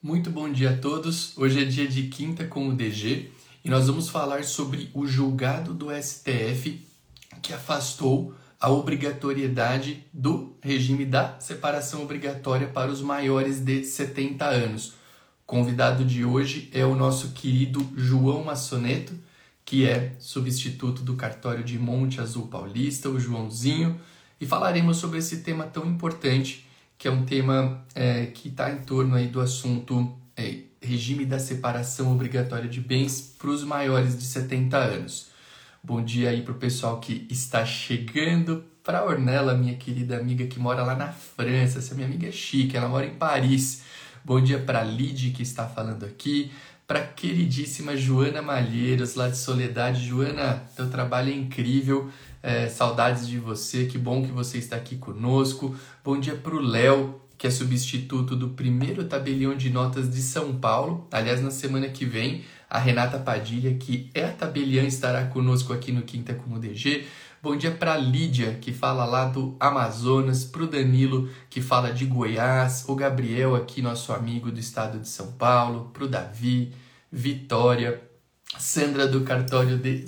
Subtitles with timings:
[0.00, 1.36] Muito bom dia a todos.
[1.36, 3.32] Hoje é dia de quinta com o DG
[3.64, 6.86] e nós vamos falar sobre o julgado do STF
[7.42, 14.92] que afastou a obrigatoriedade do regime da separação obrigatória para os maiores de 70 anos.
[15.44, 19.12] Convidado de hoje é o nosso querido João Massoneto,
[19.64, 24.00] que é substituto do cartório de Monte Azul Paulista, o Joãozinho,
[24.40, 26.67] e falaremos sobre esse tema tão importante
[26.98, 31.38] que é um tema é, que está em torno aí do assunto é, regime da
[31.38, 35.28] separação obrigatória de bens para os maiores de 70 anos.
[35.82, 38.64] Bom dia aí para o pessoal que está chegando.
[38.82, 41.78] Para Ornella, minha querida amiga que mora lá na França.
[41.78, 43.82] Essa minha amiga é chique, ela mora em Paris.
[44.24, 46.50] Bom dia para Lid, que está falando aqui.
[46.86, 50.04] Para queridíssima Joana Malheiros, lá de Soledade.
[50.04, 52.10] Joana, teu trabalho é incrível.
[52.42, 55.74] É, saudades de você, que bom que você está aqui conosco.
[56.04, 60.56] Bom dia para o Léo, que é substituto do primeiro tabelião de notas de São
[60.56, 61.06] Paulo.
[61.10, 65.90] Aliás, na semana que vem, a Renata Padilha, que é a tabeliã, estará conosco aqui
[65.90, 67.06] no Quinta com o DG.
[67.40, 72.04] Bom dia para Lídia, que fala lá do Amazonas, para o Danilo, que fala de
[72.04, 76.72] Goiás, o Gabriel, aqui, nosso amigo do estado de São Paulo, para o Davi,
[77.10, 78.02] Vitória,
[78.58, 80.06] Sandra do cartório de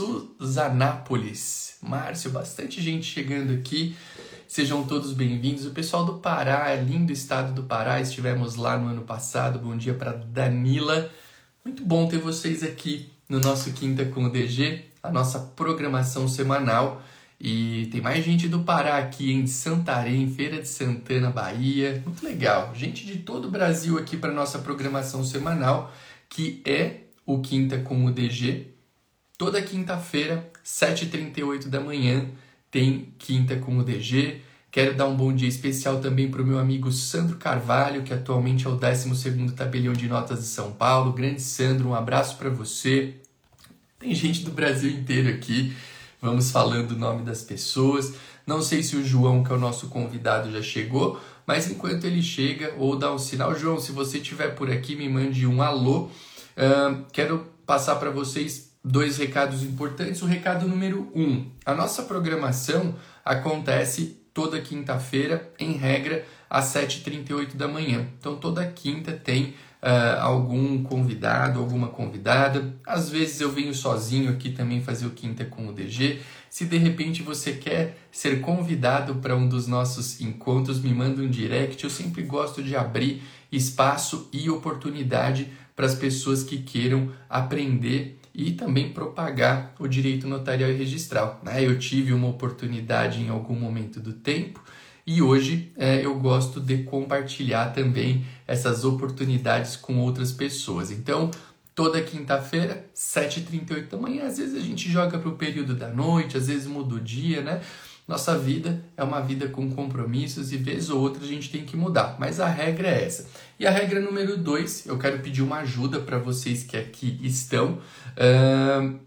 [0.00, 1.76] Suzanápolis.
[1.82, 3.94] Márcio, bastante gente chegando aqui.
[4.48, 5.66] Sejam todos bem-vindos.
[5.66, 9.58] O pessoal do Pará, lindo estado do Pará, estivemos lá no ano passado.
[9.58, 11.10] Bom dia para Danila.
[11.62, 17.02] Muito bom ter vocês aqui no nosso Quinta com o DG, a nossa programação semanal.
[17.38, 22.02] E tem mais gente do Pará aqui em Santarém, Feira de Santana, Bahia.
[22.06, 22.74] Muito legal.
[22.74, 25.92] Gente de todo o Brasil aqui para nossa programação semanal,
[26.26, 28.79] que é o Quinta com o DG.
[29.40, 32.28] Toda quinta-feira, 7h38 da manhã,
[32.70, 34.42] tem Quinta com o DG.
[34.70, 38.66] Quero dar um bom dia especial também para o meu amigo Sandro Carvalho, que atualmente
[38.66, 41.14] é o 12º Tabelião de Notas de São Paulo.
[41.14, 43.14] Grande Sandro, um abraço para você.
[43.98, 45.74] Tem gente do Brasil inteiro aqui.
[46.20, 48.12] Vamos falando o nome das pessoas.
[48.46, 52.22] Não sei se o João, que é o nosso convidado, já chegou, mas enquanto ele
[52.22, 56.10] chega, ou dá um sinal, João, se você estiver por aqui, me mande um alô.
[56.58, 60.22] Uh, quero passar para vocês dois recados importantes.
[60.22, 67.68] O recado número um: a nossa programação acontece toda quinta-feira, em regra, às 7h38 da
[67.68, 68.06] manhã.
[68.18, 72.74] Então, toda quinta tem uh, algum convidado, alguma convidada.
[72.86, 76.20] Às vezes eu venho sozinho aqui também fazer o Quinta com o DG.
[76.48, 81.28] Se de repente você quer ser convidado para um dos nossos encontros, me manda um
[81.28, 81.82] direct.
[81.82, 88.52] Eu sempre gosto de abrir espaço e oportunidade para as pessoas que queiram aprender e
[88.52, 91.40] também propagar o direito notarial e registral.
[91.42, 91.64] Né?
[91.64, 94.62] Eu tive uma oportunidade em algum momento do tempo
[95.06, 100.90] e hoje é, eu gosto de compartilhar também essas oportunidades com outras pessoas.
[100.90, 101.30] Então,
[101.74, 106.36] toda quinta-feira, 7h38 da manhã, às vezes a gente joga para o período da noite,
[106.36, 107.60] às vezes muda o dia, né?
[108.06, 111.76] Nossa vida é uma vida com compromissos e vez ou outra a gente tem que
[111.76, 113.28] mudar, mas a regra é essa.
[113.60, 117.78] E a regra número dois, eu quero pedir uma ajuda para vocês que aqui estão.
[118.16, 118.98] Uh,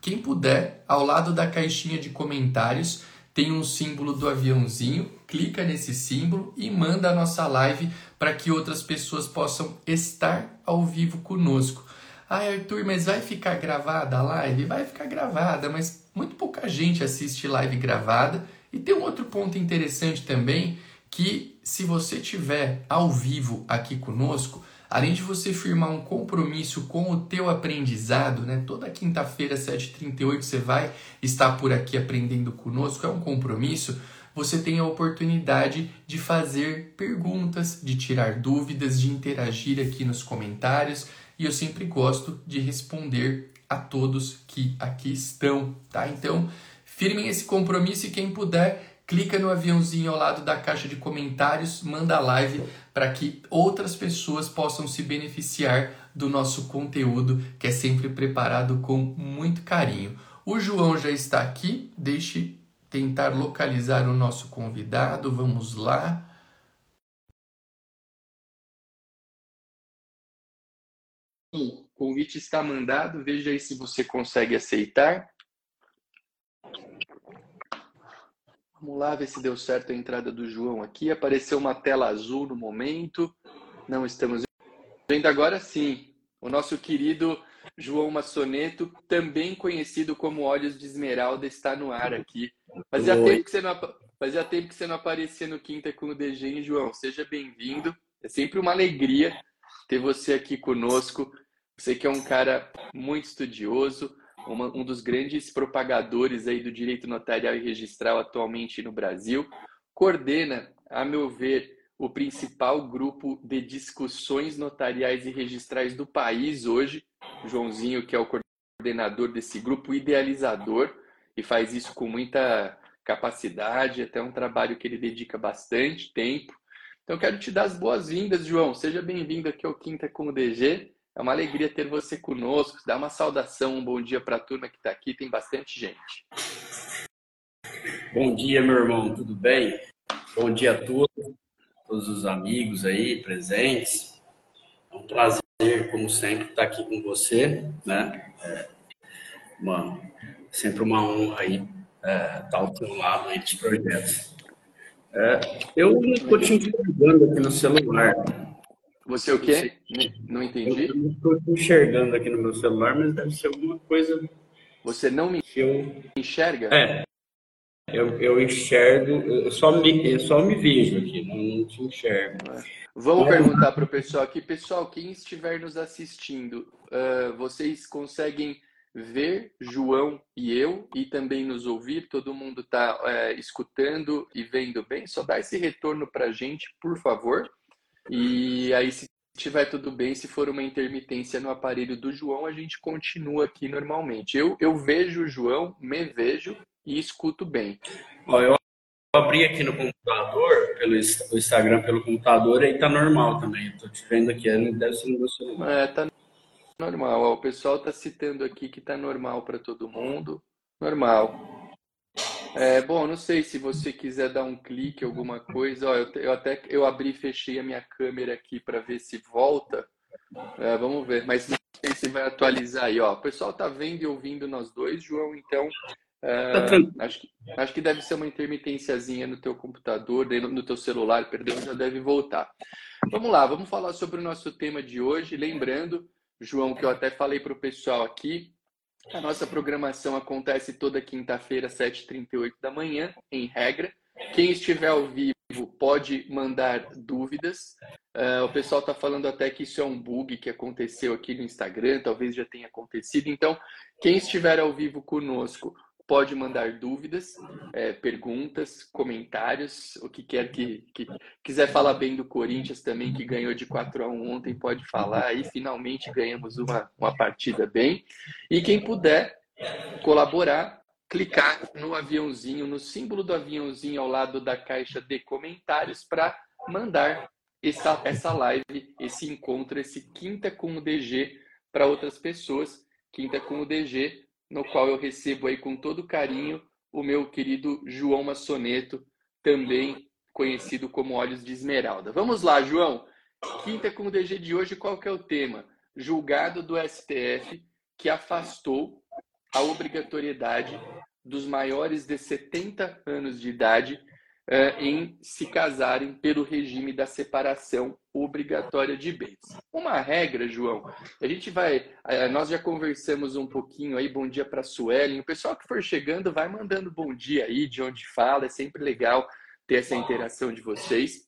[0.00, 3.02] quem puder, ao lado da caixinha de comentários,
[3.34, 8.50] tem um símbolo do aviãozinho, clica nesse símbolo e manda a nossa live para que
[8.50, 11.84] outras pessoas possam estar ao vivo conosco.
[12.30, 14.64] Ah, Arthur, mas vai ficar gravada a live?
[14.64, 18.42] Vai ficar gravada, mas muito pouca gente assiste live gravada.
[18.72, 20.78] E tem um outro ponto interessante também,
[21.10, 27.10] que se você tiver ao vivo aqui conosco, além de você firmar um compromisso com
[27.10, 28.62] o teu aprendizado, né?
[28.66, 33.98] Toda quinta-feira, 7h38, você vai estar por aqui aprendendo conosco, é um compromisso.
[34.34, 41.06] Você tem a oportunidade de fazer perguntas, de tirar dúvidas, de interagir aqui nos comentários.
[41.38, 46.08] E eu sempre gosto de responder a todos que aqui estão, tá?
[46.08, 46.50] Então,
[46.84, 51.82] firmem esse compromisso e quem puder, clica no aviãozinho ao lado da caixa de comentários,
[51.82, 52.64] manda live
[52.94, 58.96] para que outras pessoas possam se beneficiar do nosso conteúdo, que é sempre preparado com
[58.96, 60.18] muito carinho.
[60.46, 62.58] O João já está aqui, deixe
[62.88, 66.26] tentar localizar o nosso convidado, vamos lá.
[71.52, 75.30] O convite está mandado, veja aí se você consegue aceitar.
[78.82, 81.08] Vamos lá ver se deu certo a entrada do João aqui.
[81.08, 83.32] Apareceu uma tela azul no momento.
[83.88, 84.42] Não estamos
[85.08, 86.12] vendo agora sim.
[86.40, 87.40] O nosso querido
[87.78, 92.50] João Massoneto, também conhecido como Olhos de Esmeralda, está no ar aqui.
[92.90, 93.80] Fazia tempo que você não,
[94.18, 96.92] fazia tempo que você não aparecia no Quinta com o DG, hein, João?
[96.92, 97.96] Seja bem-vindo.
[98.20, 99.40] É sempre uma alegria
[99.86, 101.32] ter você aqui conosco.
[101.78, 104.12] Você que é um cara muito estudioso,
[104.46, 109.48] uma, um dos grandes propagadores aí do direito notarial e registral atualmente no Brasil,
[109.94, 117.04] coordena, a meu ver, o principal grupo de discussões notariais e registrais do país hoje.
[117.46, 118.26] Joãozinho, que é o
[118.82, 120.92] coordenador desse grupo, idealizador,
[121.36, 126.52] e faz isso com muita capacidade, até um trabalho que ele dedica bastante tempo.
[127.04, 128.74] Então, quero te dar as boas-vindas, João.
[128.74, 130.91] Seja bem-vindo aqui ao Quinta com o DG.
[131.14, 132.78] É uma alegria ter você conosco.
[132.86, 135.14] Dá uma saudação, um bom dia para a turma que está aqui.
[135.14, 136.26] Tem bastante gente.
[138.14, 139.14] Bom dia, meu irmão.
[139.14, 139.78] Tudo bem?
[140.34, 141.34] Bom dia a todos,
[141.86, 144.22] todos os amigos aí presentes.
[144.90, 148.32] É um prazer, como sempre, estar aqui com você, né?
[148.42, 148.68] É
[149.60, 150.00] uma,
[150.50, 151.68] sempre uma honra aí
[152.02, 154.34] é, estar ao seu lado aí dos projetos.
[155.12, 155.40] É,
[155.76, 158.14] eu estou te enxergando aqui no celular.
[159.06, 159.72] Você o quê?
[160.28, 160.88] Não entendi.
[160.88, 164.28] Eu não estou enxergando aqui no meu celular, mas deve ser alguma coisa.
[164.84, 166.02] Você não me eu...
[166.16, 166.68] enxerga?
[166.72, 167.02] É.
[167.92, 172.38] Eu, eu enxergo, eu só, me, eu só me vejo aqui, não, não te enxergo.
[172.94, 173.36] Vamos mas...
[173.36, 174.40] perguntar para o pessoal aqui.
[174.40, 178.60] Pessoal, quem estiver nos assistindo, uh, vocês conseguem
[178.94, 182.08] ver João e eu e também nos ouvir.
[182.08, 185.06] Todo mundo está é, escutando e vendo bem.
[185.06, 187.50] Só dá esse retorno para a gente, por favor.
[188.10, 189.06] E aí, se
[189.36, 193.68] tiver tudo bem, se for uma intermitência no aparelho do João, a gente continua aqui
[193.68, 194.36] normalmente.
[194.36, 197.78] Eu, eu vejo o João, me vejo e escuto bem.
[198.26, 198.56] Ó, eu
[199.14, 203.68] abri aqui no computador, pelo Instagram, pelo computador, aí tá normal também.
[203.68, 205.70] Estou te vendo aqui, deve ser no meu celular.
[205.70, 206.08] É, tá
[206.82, 207.32] Normal.
[207.32, 210.42] O pessoal está citando aqui que está normal para todo mundo.
[210.80, 211.61] Normal.
[212.54, 215.88] É, bom, não sei se você quiser dar um clique, alguma coisa.
[215.88, 219.18] Ó, eu, eu até eu abri e fechei a minha câmera aqui para ver se
[219.32, 219.86] volta.
[220.58, 223.00] É, vamos ver, mas não sei se vai atualizar aí.
[223.00, 223.12] Ó.
[223.12, 225.68] O pessoal está vendo e ouvindo nós dois, João, então
[226.22, 230.76] é, tá acho, que, acho que deve ser uma intermitênciazinha no teu computador, no teu
[230.76, 232.50] celular, perdão, já deve voltar.
[233.10, 235.36] Vamos lá, vamos falar sobre o nosso tema de hoje.
[235.36, 236.08] Lembrando
[236.40, 238.52] João, que eu até falei para o pessoal aqui,
[239.12, 243.92] a nossa programação acontece toda quinta-feira, 7h38 da manhã, em regra.
[244.34, 245.32] Quem estiver ao vivo
[245.78, 247.76] pode mandar dúvidas.
[248.16, 251.42] Uh, o pessoal está falando até que isso é um bug que aconteceu aqui no
[251.42, 253.28] Instagram, talvez já tenha acontecido.
[253.28, 253.58] Então,
[254.00, 255.74] quem estiver ao vivo conosco
[256.06, 257.34] pode mandar dúvidas,
[257.72, 261.06] é, perguntas, comentários, o que quer que, que,
[261.42, 265.32] quiser falar bem do Corinthians também, que ganhou de 4 a 1 ontem, pode falar.
[265.32, 268.04] E finalmente ganhamos uma, uma partida bem.
[268.50, 269.36] E quem puder
[270.02, 276.36] colaborar, clicar no aviãozinho, no símbolo do aviãozinho ao lado da caixa de comentários para
[276.68, 277.30] mandar
[277.62, 281.40] essa, essa live, esse encontro, esse Quinta com o DG
[281.70, 282.84] para outras pessoas.
[283.12, 286.62] Quinta com o DG no qual eu recebo aí com todo carinho
[286.92, 289.02] o meu querido João Massoneto,
[289.42, 292.12] também conhecido como Olhos de Esmeralda.
[292.12, 293.06] Vamos lá, João.
[293.64, 295.64] Quinta com o DG de hoje, qual que é o tema?
[295.96, 297.64] Julgado do STF
[297.96, 299.02] que afastou
[299.54, 300.78] a obrigatoriedade
[301.24, 303.98] dos maiores de 70 anos de idade
[304.78, 309.38] em se casarem pelo regime da separação obrigatória de bens.
[309.72, 310.84] Uma regra, João,
[311.20, 315.20] a gente vai, uh, nós já conversamos um pouquinho aí, bom dia para a Suelen,
[315.20, 318.82] o pessoal que for chegando vai mandando bom dia aí, de onde fala, é sempre
[318.82, 319.26] legal
[319.66, 321.26] ter essa interação de vocês.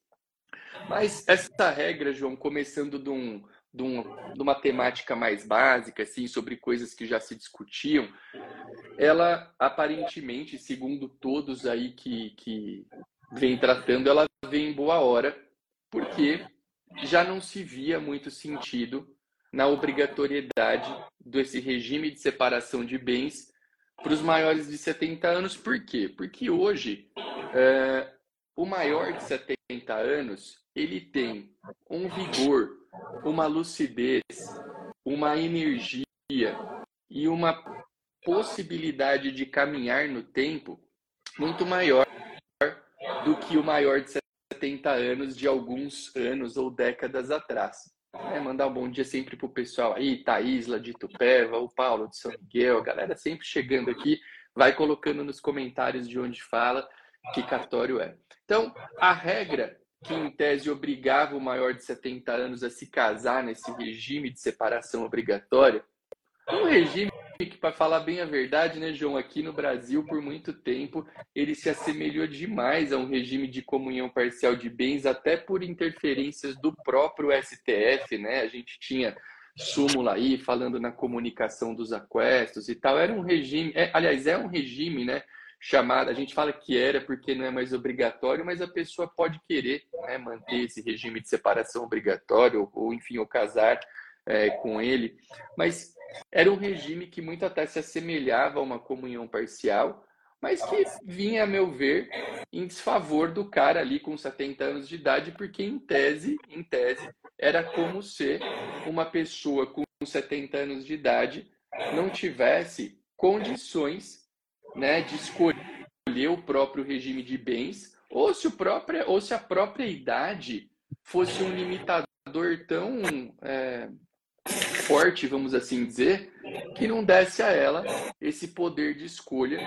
[0.89, 3.43] Mas essa regra, João, começando de, um,
[3.75, 4.03] de, um,
[4.33, 8.09] de uma temática mais básica, assim, sobre coisas que já se discutiam,
[8.97, 12.87] ela aparentemente, segundo todos aí que, que
[13.33, 15.37] vem tratando, ela vem em boa hora,
[15.91, 16.47] porque
[17.03, 19.09] já não se via muito sentido
[19.53, 23.53] na obrigatoriedade desse regime de separação de bens
[24.03, 25.57] para os maiores de 70 anos.
[25.57, 26.09] Por quê?
[26.09, 27.11] Porque hoje
[27.53, 28.13] é,
[28.55, 31.55] o maior de 70 anos ele tem
[31.89, 32.84] um vigor,
[33.25, 34.23] uma lucidez,
[35.05, 36.05] uma energia
[37.11, 37.63] e uma
[38.25, 40.81] possibilidade de caminhar no tempo
[41.39, 42.07] muito maior
[43.25, 44.11] do que o maior de
[44.53, 47.77] 70 anos de alguns anos ou décadas atrás.
[48.33, 52.17] É, mandar um bom dia sempre pro pessoal aí, Thaísla de Tupéva, o Paulo de
[52.17, 54.21] São Miguel, a galera sempre chegando aqui,
[54.55, 56.89] vai colocando nos comentários de onde fala
[57.35, 58.17] que cartório é.
[58.45, 63.43] Então, a regra que em tese obrigava o maior de 70 anos a se casar
[63.43, 65.83] nesse regime de separação obrigatória,
[66.49, 70.53] um regime que, para falar bem a verdade, né, João, aqui no Brasil, por muito
[70.53, 75.63] tempo, ele se assemelhou demais a um regime de comunhão parcial de bens, até por
[75.63, 78.43] interferências do próprio STF, né?
[78.43, 79.17] A gente tinha
[79.57, 82.99] súmula aí falando na comunicação dos aquestos e tal.
[82.99, 85.23] Era um regime, é, aliás, é um regime, né?
[85.67, 89.41] Chamado, a gente fala que era porque não é mais obrigatório, mas a pessoa pode
[89.49, 93.81] querer né, manter esse regime de separação obrigatório, ou, ou enfim, ou casar
[94.27, 95.17] é, com ele.
[95.57, 95.95] Mas
[96.31, 100.07] era um regime que muito até se assemelhava a uma comunhão parcial,
[100.39, 102.11] mas que vinha, a meu ver,
[102.53, 107.09] em desfavor do cara ali com 70 anos de idade, porque em tese, em tese,
[107.39, 108.39] era como se
[108.87, 111.51] uma pessoa com 70 anos de idade
[111.95, 114.24] não tivesse condições,
[114.75, 118.53] né, de escolher o próprio regime de bens, ou se, o
[119.07, 120.71] ou se a própria idade
[121.03, 122.07] fosse um limitador
[122.67, 123.03] tão
[123.43, 123.89] é,
[124.87, 126.33] forte, vamos assim dizer,
[126.77, 127.85] que não desse a ela
[128.21, 129.59] esse poder de escolha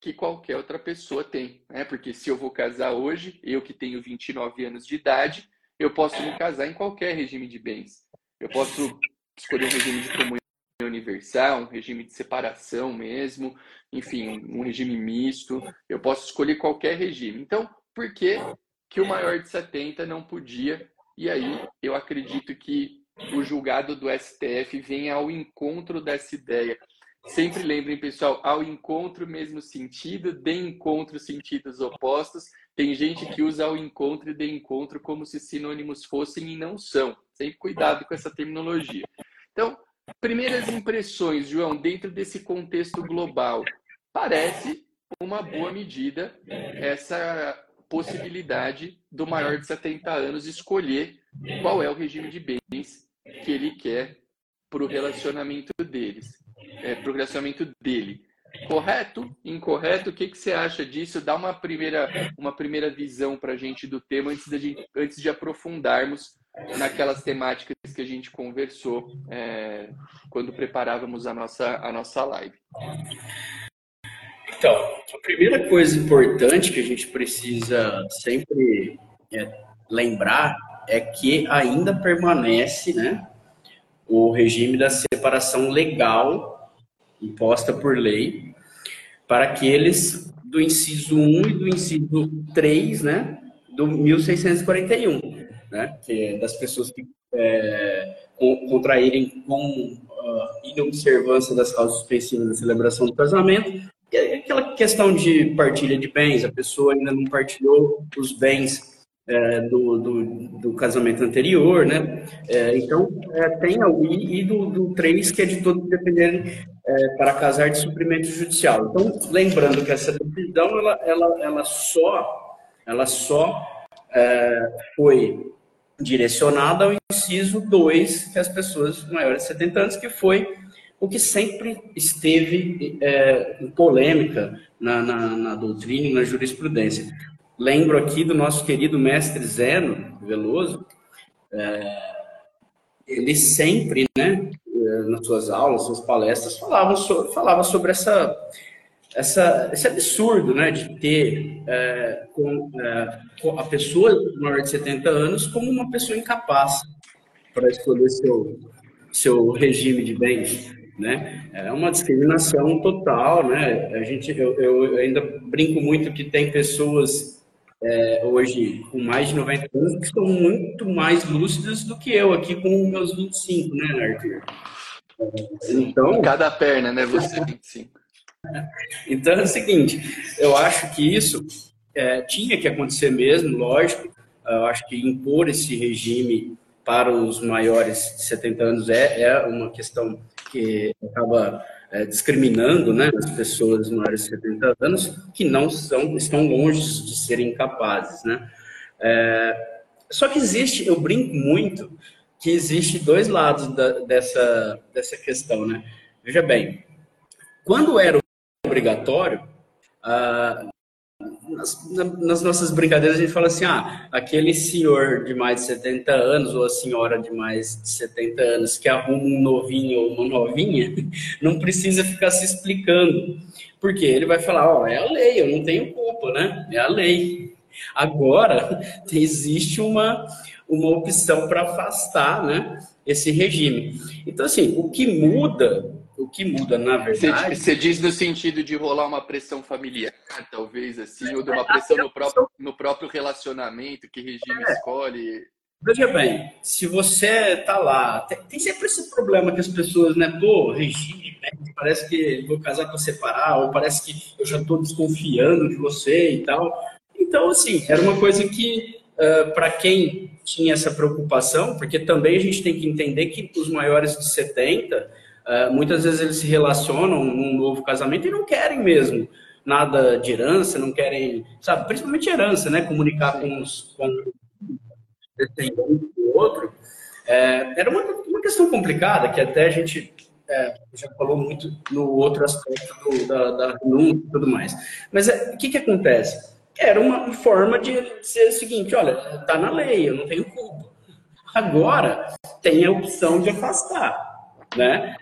[0.00, 1.64] que qualquer outra pessoa tem.
[1.68, 1.84] Né?
[1.84, 6.20] Porque se eu vou casar hoje, eu que tenho 29 anos de idade, eu posso
[6.22, 8.04] me casar em qualquer regime de bens.
[8.38, 8.98] Eu posso
[9.38, 10.43] escolher um regime de comunhão
[10.82, 13.56] universal, um regime de separação mesmo,
[13.92, 15.62] enfim, um regime misto.
[15.88, 17.40] Eu posso escolher qualquer regime.
[17.40, 18.38] Então, por que,
[18.90, 20.90] que o maior de 70 não podia?
[21.16, 26.76] E aí, eu acredito que o julgado do STF venha ao encontro dessa ideia.
[27.28, 32.44] Sempre lembrem, pessoal, ao encontro mesmo sentido, de encontro sentidos opostos.
[32.74, 36.76] Tem gente que usa ao encontro e de encontro como se sinônimos fossem e não
[36.76, 37.16] são.
[37.32, 39.04] Sempre cuidado com essa terminologia.
[39.52, 39.78] Então,
[40.24, 43.62] primeiras impressões, João, dentro desse contexto global.
[44.10, 44.82] Parece
[45.20, 51.20] uma boa medida essa possibilidade do maior de 70 anos escolher
[51.60, 53.06] qual é o regime de bens
[53.44, 54.16] que ele quer
[54.70, 56.26] para o relacionamento deles,
[56.82, 58.22] é, para o relacionamento dele.
[58.66, 59.30] Correto?
[59.44, 60.08] Incorreto?
[60.08, 61.20] O que, que você acha disso?
[61.20, 65.28] Dá uma primeira, uma primeira visão para a gente do tema antes de, antes de
[65.28, 66.42] aprofundarmos
[66.78, 69.90] naquelas temáticas que a gente conversou é,
[70.30, 72.54] quando preparávamos a nossa, a nossa live.
[74.56, 78.98] Então, a primeira coisa importante que a gente precisa sempre
[79.32, 79.52] é,
[79.90, 80.56] lembrar
[80.88, 83.26] é que ainda permanece né,
[84.06, 86.72] o regime da separação legal
[87.20, 88.54] imposta por lei
[89.26, 93.38] para aqueles do inciso 1 e do inciso 3 né,
[93.74, 95.33] do 1641,
[95.74, 97.04] né, que é das pessoas que
[97.34, 98.16] é,
[98.68, 105.46] contraírem com uh, inobservância das causas suspensivas da celebração do casamento, é aquela questão de
[105.56, 110.24] partilha de bens, a pessoa ainda não partilhou os bens é, do, do,
[110.60, 112.24] do, casamento anterior, né?
[112.48, 116.44] É, então, é, tem o I e do, do 3, que é de todos dependerem
[116.86, 118.90] é, para casar de suprimento judicial.
[118.90, 123.66] Então, lembrando que essa decisão, ela, ela, ela só, ela só
[124.14, 125.52] é, foi
[126.00, 130.46] direcionada ao inciso 2, que é as pessoas maiores de 70 anos, que foi
[131.00, 137.06] o que sempre esteve é, em polêmica na, na, na doutrina e na jurisprudência.
[137.58, 140.84] Lembro aqui do nosso querido mestre Zeno Veloso,
[141.52, 142.14] é,
[143.06, 148.34] ele sempre, né, é, nas suas aulas, suas palestras, falava sobre, falava sobre essa,
[149.14, 153.20] essa, esse absurdo né, de ter é, com, é,
[153.58, 156.82] a pessoa maior de 70 anos como uma pessoa incapaz
[157.52, 158.58] para escolher seu,
[159.12, 160.74] seu regime de bens.
[160.98, 161.48] Né?
[161.52, 163.86] É uma discriminação total, né?
[163.94, 167.44] A gente, eu, eu ainda brinco muito que tem pessoas
[167.82, 172.32] é, hoje com mais de 90 anos que estão muito mais lúcidas do que eu
[172.32, 174.42] aqui com meus 25, né, Arthur?
[175.68, 178.03] Então, cada perna, né, você 25.
[179.06, 180.00] Então é o seguinte,
[180.38, 181.44] eu acho que isso
[181.94, 184.12] é, tinha que acontecer mesmo, lógico.
[184.46, 189.70] Eu acho que impor esse regime para os maiores de 70 anos é, é uma
[189.70, 190.20] questão
[190.50, 196.46] que acaba é, discriminando né, as pessoas maiores de 70 anos que não são, estão
[196.46, 198.22] longe de serem capazes.
[198.24, 198.50] Né?
[199.00, 201.90] É, só que existe, eu brinco muito,
[202.40, 205.66] que existe dois lados da, dessa, dessa questão.
[205.66, 205.82] Né?
[206.22, 206.84] Veja bem,
[207.64, 208.18] quando era
[208.74, 209.40] obrigatório,
[210.02, 210.66] ah,
[211.48, 211.88] nas,
[212.18, 216.54] nas, nossas brincadeiras a gente fala assim, ah, aquele senhor de mais de 70 anos
[216.54, 220.92] ou a senhora de mais de 70 anos que arruma um novinho ou uma novinha,
[221.40, 223.38] não precisa ficar se explicando.
[223.80, 226.66] Porque ele vai falar, ó, oh, é a lei, eu não tenho culpa, né?
[226.72, 227.54] É a lei.
[227.94, 228.80] Agora,
[229.12, 230.26] existe uma,
[230.68, 234.00] uma opção para afastar, né, esse regime.
[234.26, 237.56] Então, assim, o que muda o que muda, na verdade.
[237.56, 240.12] Você diz no sentido de rolar uma pressão familiar,
[240.50, 244.72] talvez assim, ou de uma pressão no próprio, no próprio relacionamento que regime é.
[244.72, 245.46] escolhe.
[245.82, 250.38] Veja bem, se você tá lá, tem, tem, sempre esse problema que as pessoas, né,
[250.40, 254.80] pô, regime, né, parece que vou casar para separar, ou parece que eu já estou
[254.80, 256.72] desconfiando de você e tal.
[257.18, 262.40] Então, assim, era uma coisa que, uh, para quem tinha essa preocupação, porque também a
[262.40, 265.10] gente tem que entender que os maiores de 70
[265.46, 269.28] Uh, muitas vezes eles se relacionam num novo casamento e não querem mesmo
[269.64, 272.82] nada de herança, não querem, sabe, principalmente herança, né?
[272.82, 274.08] Comunicar com os com
[275.36, 276.72] descendentes do outro.
[277.26, 280.14] É, era uma, uma questão complicada que até a gente
[280.48, 284.74] é, já falou muito no outro aspecto do, da, da e tudo mais.
[285.10, 286.54] Mas é, o que, que acontece?
[286.78, 289.14] Era uma forma de ser o seguinte: olha,
[289.46, 290.92] tá na lei, eu não tenho culpa.
[291.54, 294.16] Agora tem a opção de afastar,
[294.76, 295.16] né?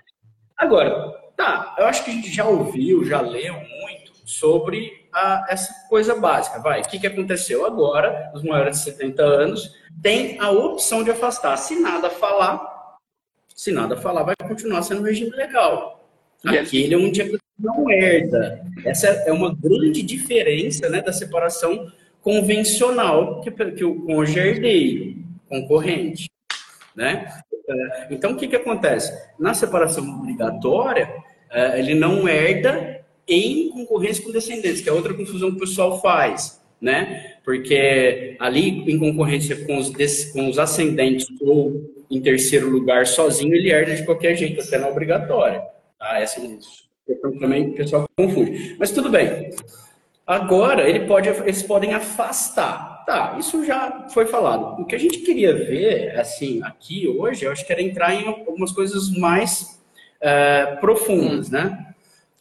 [0.62, 5.74] Agora, tá, eu acho que a gente já ouviu, já leu muito sobre a, essa
[5.88, 6.60] coisa básica.
[6.60, 8.30] Vai, o que, que aconteceu agora?
[8.32, 11.56] Os maiores de 70 anos têm a opção de afastar.
[11.56, 12.96] Se nada falar,
[13.56, 16.08] se nada falar, vai continuar sendo um regime legal.
[16.46, 18.64] Aquele é um dia que não herda.
[18.84, 21.90] Essa é uma grande diferença né, da separação
[22.20, 25.16] convencional que, que o cônjuge é herdeiro,
[25.48, 26.30] concorrente.
[26.94, 27.26] Né?
[27.68, 29.12] É, então, o que, que acontece?
[29.38, 31.12] Na separação obrigatória,
[31.50, 36.00] é, ele não herda em concorrência com descendentes, que é outra confusão que o pessoal
[36.00, 37.36] faz, né?
[37.44, 39.90] Porque ali, em concorrência com os,
[40.32, 44.88] com os ascendentes ou em terceiro lugar sozinho, ele herda de qualquer jeito, até na
[44.88, 45.62] obrigatória.
[45.98, 46.20] Tá?
[46.20, 46.48] Essa é
[47.06, 48.76] questão também o pessoal confunde.
[48.78, 49.50] Mas tudo bem.
[50.26, 54.80] Agora, ele pode, eles podem afastar Tá, isso já foi falado.
[54.80, 58.26] O que a gente queria ver, assim, aqui hoje, eu acho que era entrar em
[58.26, 59.82] algumas coisas mais
[60.18, 61.52] uh, profundas, uhum.
[61.52, 61.94] né?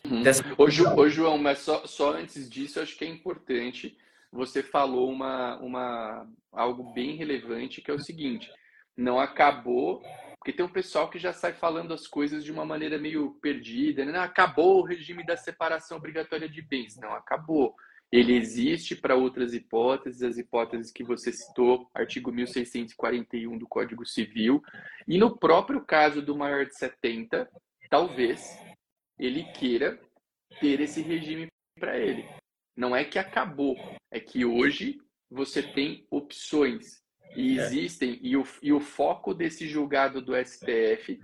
[0.05, 0.23] Uhum.
[0.23, 0.43] Dessa...
[0.57, 0.65] Ô,
[0.99, 3.97] ô, João, mas só, só antes disso, eu acho que é importante,
[4.31, 8.49] você falou uma, uma, algo bem relevante, que é o seguinte,
[8.95, 10.01] não acabou,
[10.37, 14.03] porque tem um pessoal que já sai falando as coisas de uma maneira meio perdida,
[14.05, 14.17] né?
[14.19, 16.97] acabou o regime da separação obrigatória de bens.
[16.97, 17.75] Não, acabou
[18.11, 24.61] ele existe para outras hipóteses, as hipóteses que você citou, artigo 1641 do Código Civil,
[25.07, 27.49] e no próprio caso do maior de 70,
[27.89, 28.59] talvez
[29.17, 29.99] ele queira
[30.59, 31.47] ter esse regime
[31.79, 32.27] para ele.
[32.75, 33.77] Não é que acabou,
[34.11, 37.01] é que hoje você tem opções
[37.35, 37.63] e é.
[37.63, 41.17] existem, e o, e o foco desse julgado do STF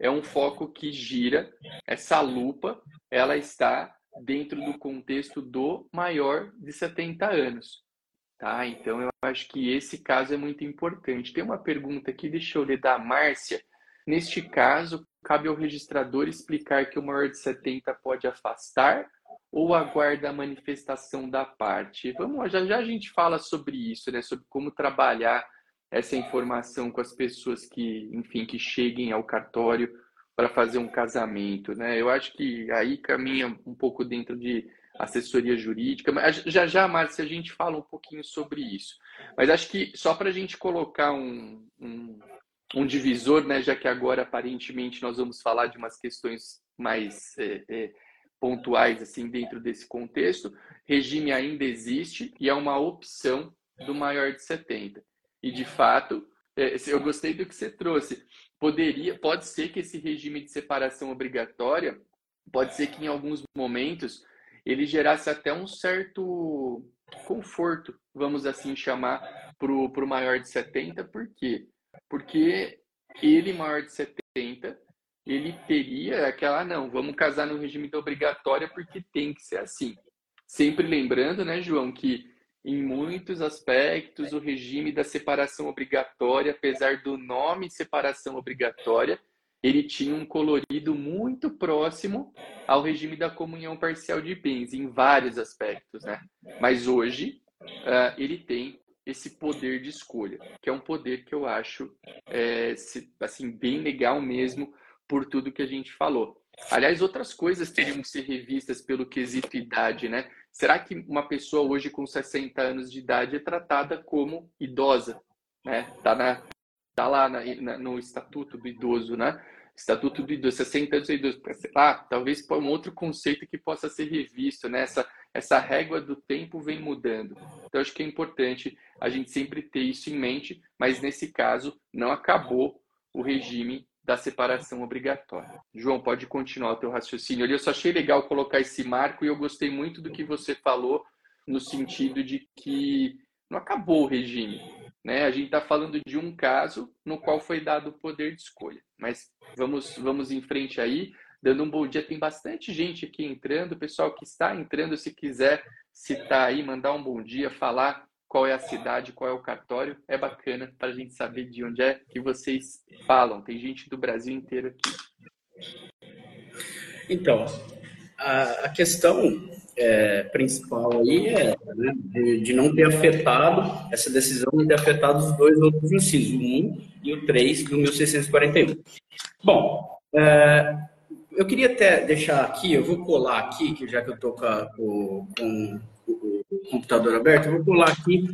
[0.00, 1.54] é um foco que gira,
[1.86, 7.82] essa lupa, ela está dentro do contexto do maior de 70 anos.
[8.38, 8.66] Tá?
[8.66, 11.32] Então, eu acho que esse caso é muito importante.
[11.32, 13.62] Tem uma pergunta aqui, deixa eu ler da Márcia.
[14.06, 19.08] Neste caso, cabe ao registrador explicar que o maior de 70 pode afastar
[19.50, 22.12] ou aguarda a manifestação da parte?
[22.12, 24.20] Vamos já já a gente fala sobre isso, né?
[24.22, 25.46] Sobre como trabalhar
[25.90, 29.92] essa informação com as pessoas que, enfim, que cheguem ao cartório
[30.34, 32.00] para fazer um casamento, né?
[32.00, 34.66] Eu acho que aí caminha um pouco dentro de
[34.98, 38.96] assessoria jurídica, mas já já, Márcia, a gente fala um pouquinho sobre isso.
[39.36, 42.18] Mas acho que só para a gente colocar um, um,
[42.74, 43.62] um, divisor, né?
[43.62, 47.92] Já que agora aparentemente nós vamos falar de umas questões mais é, é,
[48.40, 50.52] pontuais assim dentro desse contexto,
[50.86, 53.54] regime ainda existe e é uma opção
[53.86, 55.02] do maior de 70.
[55.42, 58.24] E de fato, é, eu gostei do que você trouxe
[58.62, 62.00] poderia, pode ser que esse regime de separação obrigatória,
[62.52, 64.24] pode ser que em alguns momentos
[64.64, 66.88] ele gerasse até um certo
[67.26, 69.18] conforto, vamos assim chamar,
[69.58, 71.66] para o maior de 70, por quê?
[72.08, 72.78] Porque
[73.20, 74.78] ele, maior de 70,
[75.26, 79.58] ele teria aquela, ah, não, vamos casar no regime da obrigatória porque tem que ser
[79.58, 79.96] assim.
[80.46, 82.31] Sempre lembrando, né, João, que
[82.64, 89.18] em muitos aspectos, o regime da separação obrigatória, apesar do nome separação obrigatória,
[89.62, 92.32] ele tinha um colorido muito próximo
[92.66, 96.20] ao regime da comunhão parcial de bens, em vários aspectos, né?
[96.60, 101.46] Mas hoje, uh, ele tem esse poder de escolha, que é um poder que eu
[101.46, 101.92] acho
[102.28, 102.74] é,
[103.20, 104.72] assim bem legal mesmo
[105.08, 106.40] por tudo que a gente falou.
[106.70, 110.30] Aliás, outras coisas teriam que ser revistas pelo quesito idade, né?
[110.52, 115.20] Será que uma pessoa hoje com 60 anos de idade é tratada como idosa?
[115.64, 115.84] Né?
[116.02, 116.42] Tá, na,
[116.94, 119.42] tá lá na, na, no Estatuto do Idoso, né?
[119.74, 121.40] Estatuto do Idoso, 60 anos de idoso.
[121.74, 124.82] Ah, talvez para um outro conceito que possa ser revisto, né?
[124.82, 127.34] Essa, essa régua do tempo vem mudando.
[127.64, 131.80] Então, acho que é importante a gente sempre ter isso em mente, mas nesse caso,
[131.92, 132.82] não acabou
[133.14, 135.60] o regime da separação obrigatória.
[135.74, 137.46] João, pode continuar o teu raciocínio.
[137.46, 141.04] Eu só achei legal colocar esse marco e eu gostei muito do que você falou
[141.46, 143.16] no sentido de que
[143.48, 144.60] não acabou o regime.
[145.04, 145.24] Né?
[145.24, 148.80] A gente está falando de um caso no qual foi dado o poder de escolha.
[148.98, 151.12] Mas vamos, vamos em frente aí,
[151.42, 152.02] dando um bom dia.
[152.02, 156.92] Tem bastante gente aqui entrando, o pessoal que está entrando, se quiser citar aí, mandar
[156.92, 159.94] um bom dia, falar qual é a cidade, qual é o cartório.
[160.08, 163.42] É bacana para a gente saber de onde é que vocês falam.
[163.42, 164.96] Tem gente do Brasil inteiro aqui.
[167.10, 167.44] Então,
[168.16, 174.66] a, questão é, principal aí é né, de, de, não ter afetado, essa decisão de
[174.66, 178.82] ter afetado os dois outros incisos, o 1 e o 3 do 1641.
[179.44, 180.74] Bom, é,
[181.32, 185.28] eu queria até deixar aqui, eu vou colar aqui, que já que eu estou com,
[185.38, 185.80] com
[186.70, 188.28] computador aberto, eu vou pular aqui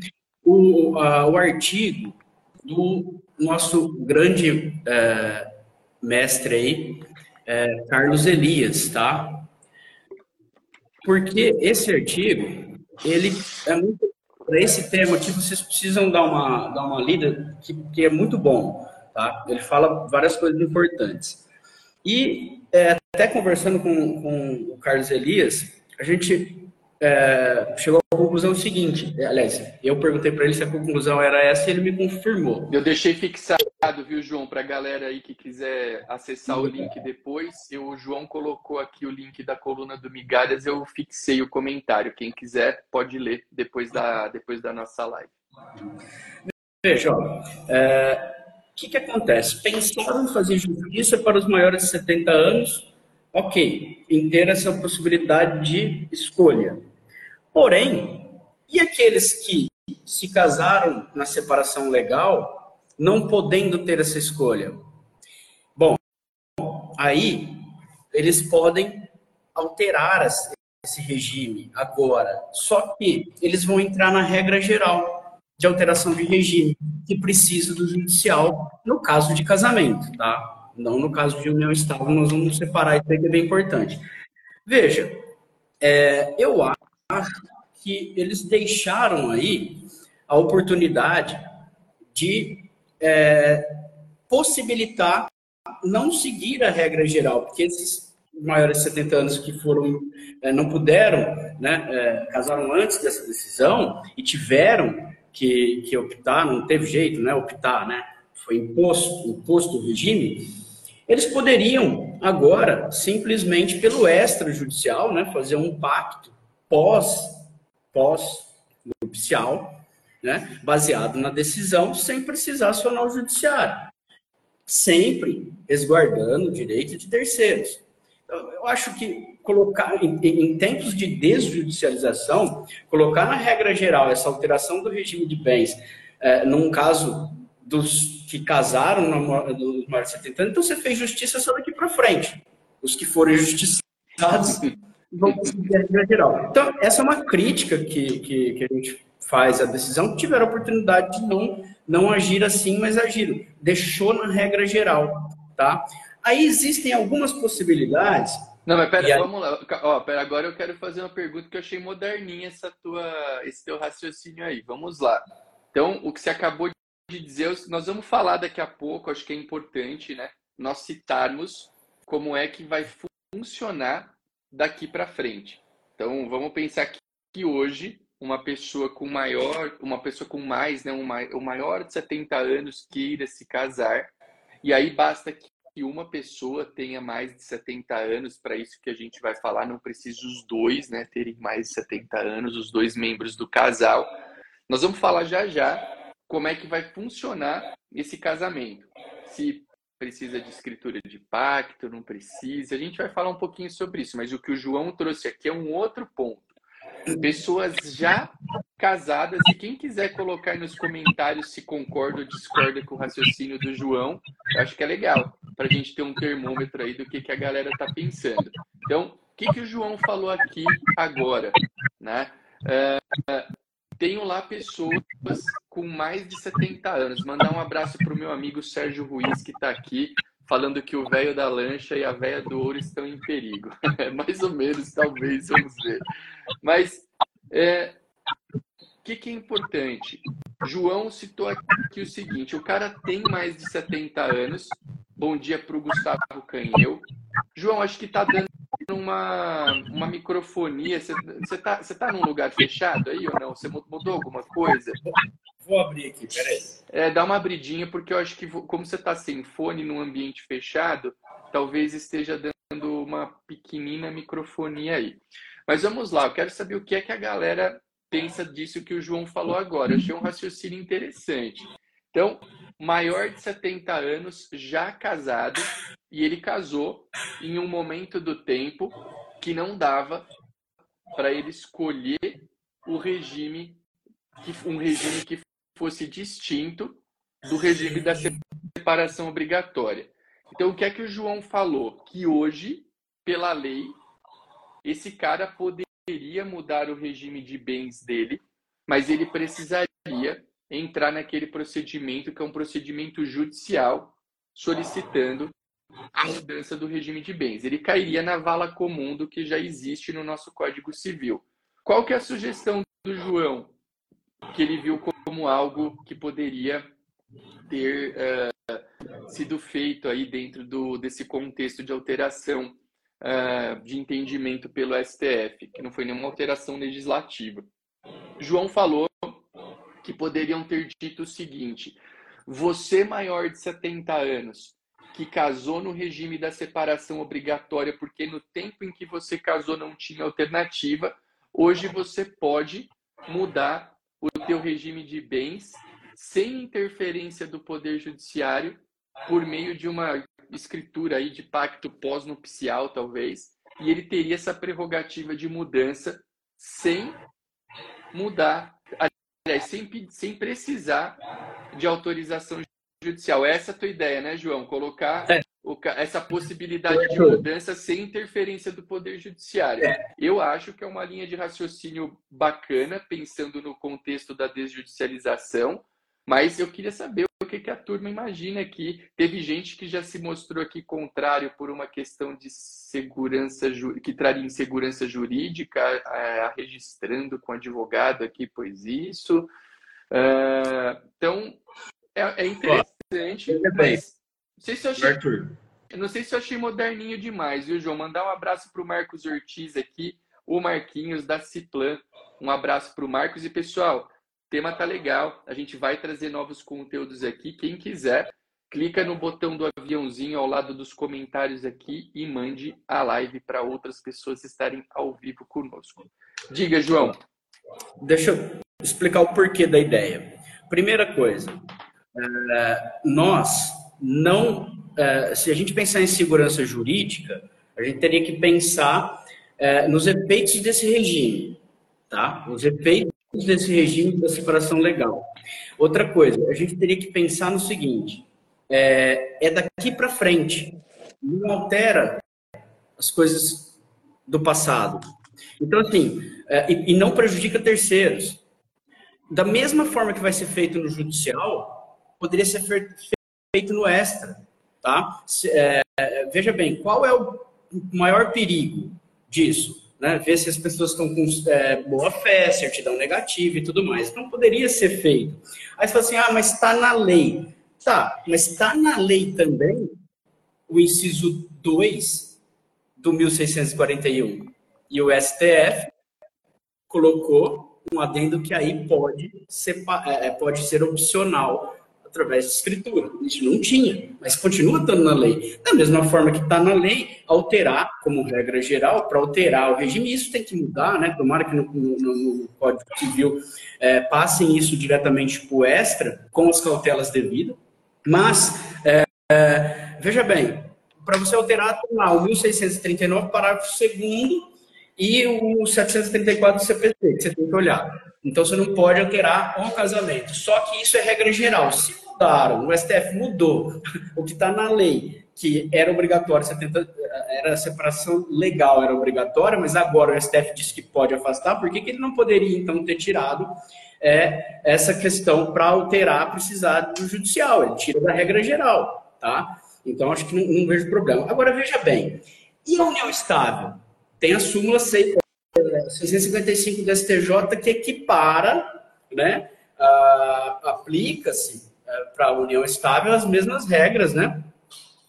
[0.44, 2.14] o, a, o artigo
[2.64, 5.50] do nosso grande é,
[6.02, 7.00] mestre aí,
[7.46, 9.44] é, Carlos Elias, tá?
[11.04, 13.32] Porque esse artigo, ele
[13.66, 14.08] é muito
[14.44, 18.38] para esse tema aqui, vocês precisam dar uma, dar uma lida, que, que é muito
[18.38, 19.44] bom, tá?
[19.46, 21.46] Ele fala várias coisas importantes.
[22.04, 26.67] E é, até conversando com, com o Carlos Elias, a gente
[27.00, 29.14] é, chegou à conclusão seguinte.
[29.22, 32.68] Aliás, eu perguntei para ele se a conclusão era essa e ele me confirmou.
[32.72, 33.64] Eu deixei fixado,
[34.06, 37.70] viu, João, para a galera aí que quiser acessar o link depois.
[37.70, 42.14] Eu, o João colocou aqui o link da coluna do Migalhas, eu fixei o comentário.
[42.14, 45.30] Quem quiser pode ler depois da, depois da nossa live.
[46.84, 48.34] Veja, o é,
[48.74, 49.62] que, que acontece?
[49.62, 52.94] Pensaram em fazer justiça para os maiores de 70 anos,
[53.32, 56.87] ok, em ter essa possibilidade de escolha.
[57.52, 58.30] Porém,
[58.68, 59.68] e aqueles que
[60.04, 64.74] se casaram na separação legal, não podendo ter essa escolha?
[65.76, 65.96] Bom,
[66.98, 67.56] aí
[68.12, 69.08] eles podem
[69.54, 76.22] alterar esse regime agora, só que eles vão entrar na regra geral de alteração de
[76.22, 80.70] regime, que precisa do judicial no caso de casamento, tá?
[80.76, 84.00] Não no caso de união estável, nós vamos separar isso aí que é bem importante.
[84.64, 85.10] Veja,
[85.80, 86.62] é, eu
[87.82, 89.78] que eles deixaram aí
[90.26, 91.40] a oportunidade
[92.12, 92.64] de
[93.00, 93.66] é,
[94.28, 95.28] possibilitar
[95.82, 100.02] não seguir a regra geral, porque esses maiores de 70 anos que foram
[100.42, 106.66] é, não puderam, né, é, casaram antes dessa decisão e tiveram que, que optar, não
[106.66, 110.46] teve jeito, né, optar, né, foi imposto, imposto o regime,
[111.08, 116.36] eles poderiam agora simplesmente pelo extrajudicial, né, fazer um pacto
[116.68, 117.38] pós
[117.92, 118.46] pós
[119.02, 119.80] nupcial,
[120.22, 123.90] né, baseado na decisão, sem precisar acionar o judiciário,
[124.64, 127.80] sempre resguardando o direito de terceiros.
[128.24, 134.28] Então, eu acho que colocar em, em tempos de desjudicialização, colocar na regra geral essa
[134.28, 135.76] alteração do regime de bens,
[136.20, 140.98] é, num caso dos que casaram no, dos maiores de 70 anos, então você fez
[140.98, 142.42] justiça só daqui para frente.
[142.82, 144.60] Os que forem justiçados
[145.12, 146.46] vão conseguir a regra geral.
[146.50, 150.46] Então, essa é uma crítica que, que, que, a gente faz à decisão, que tiveram
[150.46, 153.44] a oportunidade de não, não agir assim, mas agiram.
[153.60, 155.84] Deixou na regra geral, tá?
[156.22, 158.32] Aí existem algumas possibilidades.
[158.66, 159.18] Não, mas pera, aí...
[159.18, 159.58] vamos lá.
[159.82, 163.64] Ó, pera, agora eu quero fazer uma pergunta que eu achei moderninha essa tua, esse
[163.64, 164.62] teu raciocínio aí.
[164.66, 165.22] Vamos lá.
[165.70, 166.68] Então, o que você acabou
[167.10, 170.28] de dizer, nós vamos falar daqui a pouco, acho que é importante, né?
[170.58, 171.70] Nós citarmos
[172.04, 172.86] como é que vai
[173.34, 174.17] funcionar
[174.50, 175.60] daqui para frente.
[175.94, 176.98] Então, vamos pensar que,
[177.32, 182.36] que hoje uma pessoa com maior, uma pessoa com mais, né, o maior de 70
[182.36, 184.08] anos queira se casar,
[184.62, 185.48] e aí basta que
[185.84, 189.78] uma pessoa tenha mais de 70 anos, para isso que a gente vai falar, não
[189.78, 194.08] precisa os dois, né, terem mais de 70 anos, os dois membros do casal.
[194.68, 198.86] Nós vamos falar já já como é que vai funcionar esse casamento.
[199.26, 199.64] Se
[199.98, 202.74] precisa de escritura de pacto, não precisa.
[202.74, 205.48] A gente vai falar um pouquinho sobre isso, mas o que o João trouxe aqui
[205.48, 206.42] é um outro ponto.
[207.20, 208.30] Pessoas já
[208.76, 213.74] casadas, e quem quiser colocar nos comentários se concorda ou discorda com o raciocínio do
[213.74, 214.20] João,
[214.54, 217.32] eu acho que é legal, para a gente ter um termômetro aí do que, que
[217.32, 218.50] a galera está pensando.
[218.84, 220.64] Então, o que, que o João falou aqui
[220.96, 221.50] agora?
[222.00, 222.30] Né?
[222.62, 223.56] Uh,
[223.98, 225.02] tenho lá pessoas
[225.68, 227.24] com mais de 70 anos.
[227.24, 230.14] Mandar um abraço para o meu amigo Sérgio Ruiz, que está aqui,
[230.48, 233.70] falando que o velho da lancha e a velha do ouro estão em perigo.
[233.98, 235.98] É mais ou menos, talvez, vamos ver.
[236.62, 237.00] Mas
[237.50, 237.94] é,
[238.54, 238.60] o
[239.02, 240.20] que, que é importante?
[240.64, 244.68] João citou aqui o seguinte: o cara tem mais de 70 anos,
[245.18, 247.02] Bom dia para o Gustavo Canheu.
[247.56, 248.46] João, acho que está dando
[248.92, 251.00] uma, uma microfonia.
[251.00, 251.14] Você
[251.52, 253.54] está você tá num lugar fechado aí ou não?
[253.54, 254.92] Você mudou alguma coisa?
[255.66, 256.58] Vou abrir aqui, peraí.
[256.90, 260.42] É, dá uma abridinha, porque eu acho que como você está sem fone num ambiente
[260.46, 261.14] fechado,
[261.52, 265.18] talvez esteja dando uma pequenina microfonia aí.
[265.66, 268.94] Mas vamos lá, eu quero saber o que é que a galera pensa disso que
[268.94, 269.92] o João falou agora.
[269.92, 271.62] Eu achei um raciocínio interessante.
[272.10, 272.40] Então,
[272.78, 275.60] maior de 70 anos, já casado,
[276.10, 277.08] e ele casou
[277.40, 278.90] em um momento do tempo
[279.42, 280.26] que não dava
[281.14, 282.48] para ele escolher
[282.86, 283.76] o regime,
[284.64, 285.40] um regime que
[285.76, 286.96] fosse distinto
[287.48, 290.10] do regime da separação obrigatória.
[290.52, 292.04] Então, o que é que o João falou?
[292.04, 292.86] Que hoje,
[293.24, 293.84] pela lei,
[294.82, 298.40] esse cara poderia mudar o regime de bens dele,
[298.86, 299.88] mas ele precisaria
[300.70, 304.14] entrar naquele procedimento que é um procedimento judicial
[304.54, 305.48] solicitando
[306.12, 307.64] a mudança do regime de bens.
[307.64, 311.42] Ele cairia na vala comum do que já existe no nosso Código Civil.
[311.82, 313.70] Qual que é a sugestão do João?
[314.54, 316.84] Que ele viu como algo que poderia
[317.68, 322.76] ter uh, sido feito aí dentro do, desse contexto de alteração
[323.22, 327.64] uh, de entendimento pelo STF, que não foi nenhuma alteração legislativa.
[328.38, 329.07] João falou
[330.08, 331.94] que poderiam ter dito o seguinte:
[332.46, 334.74] você maior de 70 anos,
[335.12, 339.94] que casou no regime da separação obrigatória, porque no tempo em que você casou não
[339.94, 341.14] tinha alternativa,
[341.52, 342.88] hoje você pode
[343.28, 345.72] mudar o teu regime de bens
[346.14, 348.80] sem interferência do poder judiciário
[349.28, 355.36] por meio de uma escritura aí de pacto pós-nupcial, talvez, e ele teria essa prerrogativa
[355.36, 356.24] de mudança
[356.56, 357.14] sem
[358.14, 358.77] mudar
[359.60, 361.16] sem, sem precisar
[361.76, 362.60] de autorização
[363.02, 363.46] judicial.
[363.46, 364.66] Essa é a tua ideia, né, João?
[364.66, 365.40] Colocar é.
[365.62, 369.84] o, essa possibilidade de mudança sem interferência do Poder Judiciário.
[369.84, 370.14] É.
[370.18, 375.82] Eu acho que é uma linha de raciocínio bacana, pensando no contexto da desjudicialização,
[376.26, 379.04] mas eu queria saber que, que a turma imagina aqui.
[379.16, 383.68] Teve gente que já se mostrou aqui contrário por uma questão de segurança,
[384.02, 389.48] que traria insegurança jurídica, é, registrando com advogado aqui, pois isso.
[390.10, 391.58] É, então,
[392.14, 394.16] é, é interessante, mas
[394.56, 395.18] não sei se eu achei,
[395.96, 397.96] não sei se eu achei moderninho demais, viu, João?
[397.96, 401.98] Mandar um abraço para o Marcos Ortiz aqui, o Marquinhos da Ciplan.
[402.40, 404.08] Um abraço para o Marcos e pessoal
[404.50, 405.42] tema tá legal.
[405.46, 407.52] A gente vai trazer novos conteúdos aqui.
[407.52, 408.30] Quem quiser,
[408.70, 413.62] clica no botão do aviãozinho ao lado dos comentários aqui e mande a live para
[413.62, 416.10] outras pessoas estarem ao vivo conosco.
[416.50, 417.12] Diga, João.
[418.02, 420.38] Deixa eu explicar o porquê da ideia.
[420.68, 421.50] Primeira coisa,
[422.16, 424.76] é, nós não.
[424.96, 429.24] É, se a gente pensar em segurança jurídica, a gente teria que pensar
[429.56, 431.60] é, nos efeitos desse regime,
[432.08, 432.46] tá?
[432.50, 433.12] Os efeitos
[433.44, 435.24] desse regime da separação legal.
[435.78, 438.24] Outra coisa, a gente teria que pensar no seguinte:
[438.68, 440.76] é, é daqui para frente,
[441.22, 442.22] não altera
[442.98, 443.78] as coisas
[444.26, 445.00] do passado.
[445.60, 448.38] Então, assim, é, e, e, não prejudica terceiros.
[449.30, 452.62] Da mesma forma que vai ser feito no judicial, poderia ser
[453.54, 454.40] feito no extra,
[454.82, 455.22] tá?
[455.46, 455.82] É,
[456.32, 457.38] veja bem, qual é o
[457.92, 458.90] maior perigo
[459.28, 459.87] disso?
[460.00, 460.18] Né?
[460.18, 464.14] ver se as pessoas estão com é, boa fé, certidão negativa e tudo mais.
[464.14, 465.34] Não poderia ser feito.
[465.76, 467.46] Aí você fala assim, ah, mas está na lei.
[467.84, 469.90] Tá, mas está na lei também
[470.68, 472.38] o inciso 2
[472.96, 474.46] do 1641.
[474.90, 475.90] E o STF
[476.86, 481.77] colocou um adendo que aí pode ser, é, pode ser opcional
[482.18, 483.10] através de escritura.
[483.22, 485.58] Isso não tinha, mas continua estando na lei.
[485.64, 490.12] Da mesma forma que está na lei, alterar, como regra geral, para alterar o regime,
[490.12, 491.14] isso tem que mudar, né?
[491.16, 493.40] Tomara que no, no, no Código Civil
[493.78, 497.56] é, passem isso diretamente para o extra, com as cautelas devidas.
[498.04, 500.64] Mas, é, é, veja bem,
[501.04, 503.98] para você alterar, lá, o 1639, parágrafo 2
[504.98, 508.08] e o 734 do CPC, que você tem que olhar.
[508.24, 510.34] Então você não pode alterar o casamento.
[510.34, 511.70] Só que isso é regra geral.
[511.70, 513.80] Se mudaram, o STF mudou
[514.16, 516.88] o que está na lei, que era obrigatório, 70,
[517.30, 521.80] era separação legal, era obrigatória, mas agora o STF disse que pode afastar, por que,
[521.80, 523.48] que ele não poderia então ter tirado
[524.00, 527.62] é, essa questão para alterar, precisar do judicial?
[527.64, 529.60] Ele tira da regra geral, tá?
[529.86, 531.30] Então acho que não, não vejo problema.
[531.30, 532.20] Agora veja bem,
[532.66, 533.74] e a união estável?
[534.18, 538.66] Tem a súmula 655 do STJ que equipara,
[539.12, 539.50] né,
[540.64, 541.67] aplica-se
[542.14, 544.42] para a união estável as mesmas regras, né,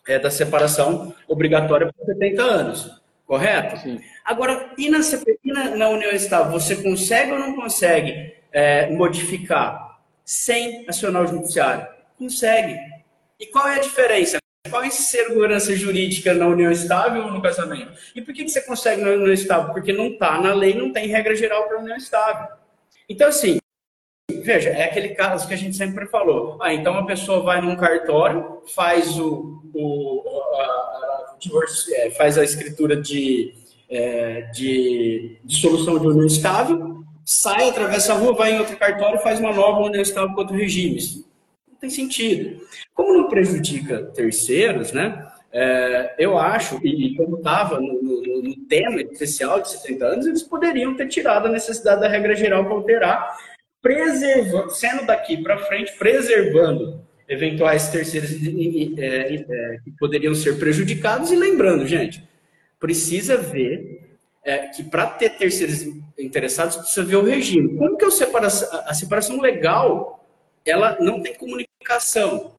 [0.07, 3.77] é, da separação obrigatória por 70 anos, correto?
[3.77, 3.99] Sim.
[4.25, 4.99] Agora, e na,
[5.43, 11.27] e na, na união estável, você consegue ou não consegue é, modificar sem acionar o
[11.27, 11.87] judiciário?
[12.17, 12.77] Consegue.
[13.39, 14.37] E qual é a diferença?
[14.69, 17.93] Qual é a segurança jurídica na união estável ou no casamento?
[18.15, 19.73] E por que, que você consegue na união estável?
[19.73, 22.47] Porque não está na lei, não tem regra geral para união estável.
[23.07, 23.58] Então, assim,
[24.43, 26.57] veja, é aquele caso que a gente sempre falou.
[26.61, 30.23] Ah, então a pessoa vai num cartório, faz o, o
[30.55, 33.53] a, a, a, faz a escritura de,
[33.89, 39.39] é, de, solução de união estável, sai, atravessa a rua, vai em outro cartório, faz
[39.39, 40.97] uma nova união estável outro regime.
[40.97, 41.27] Isso
[41.67, 42.61] não tem sentido.
[42.93, 45.27] Como não prejudica terceiros, né?
[45.51, 50.43] É, eu acho, e, como estava no, no, no, tema especial de 70 anos, eles
[50.43, 53.35] poderiam ter tirado a necessidade da regra geral para alterar,
[53.81, 58.31] preservando, sendo daqui para frente, preservando eventuais terceiros
[58.97, 61.31] é, é, que poderiam ser prejudicados.
[61.31, 62.23] E lembrando, gente,
[62.79, 65.85] precisa ver é, que para ter terceiros
[66.17, 67.77] interessados, precisa ver o regime.
[67.77, 70.27] Como que é a separação, a separação legal,
[70.65, 72.55] ela não tem comunicação,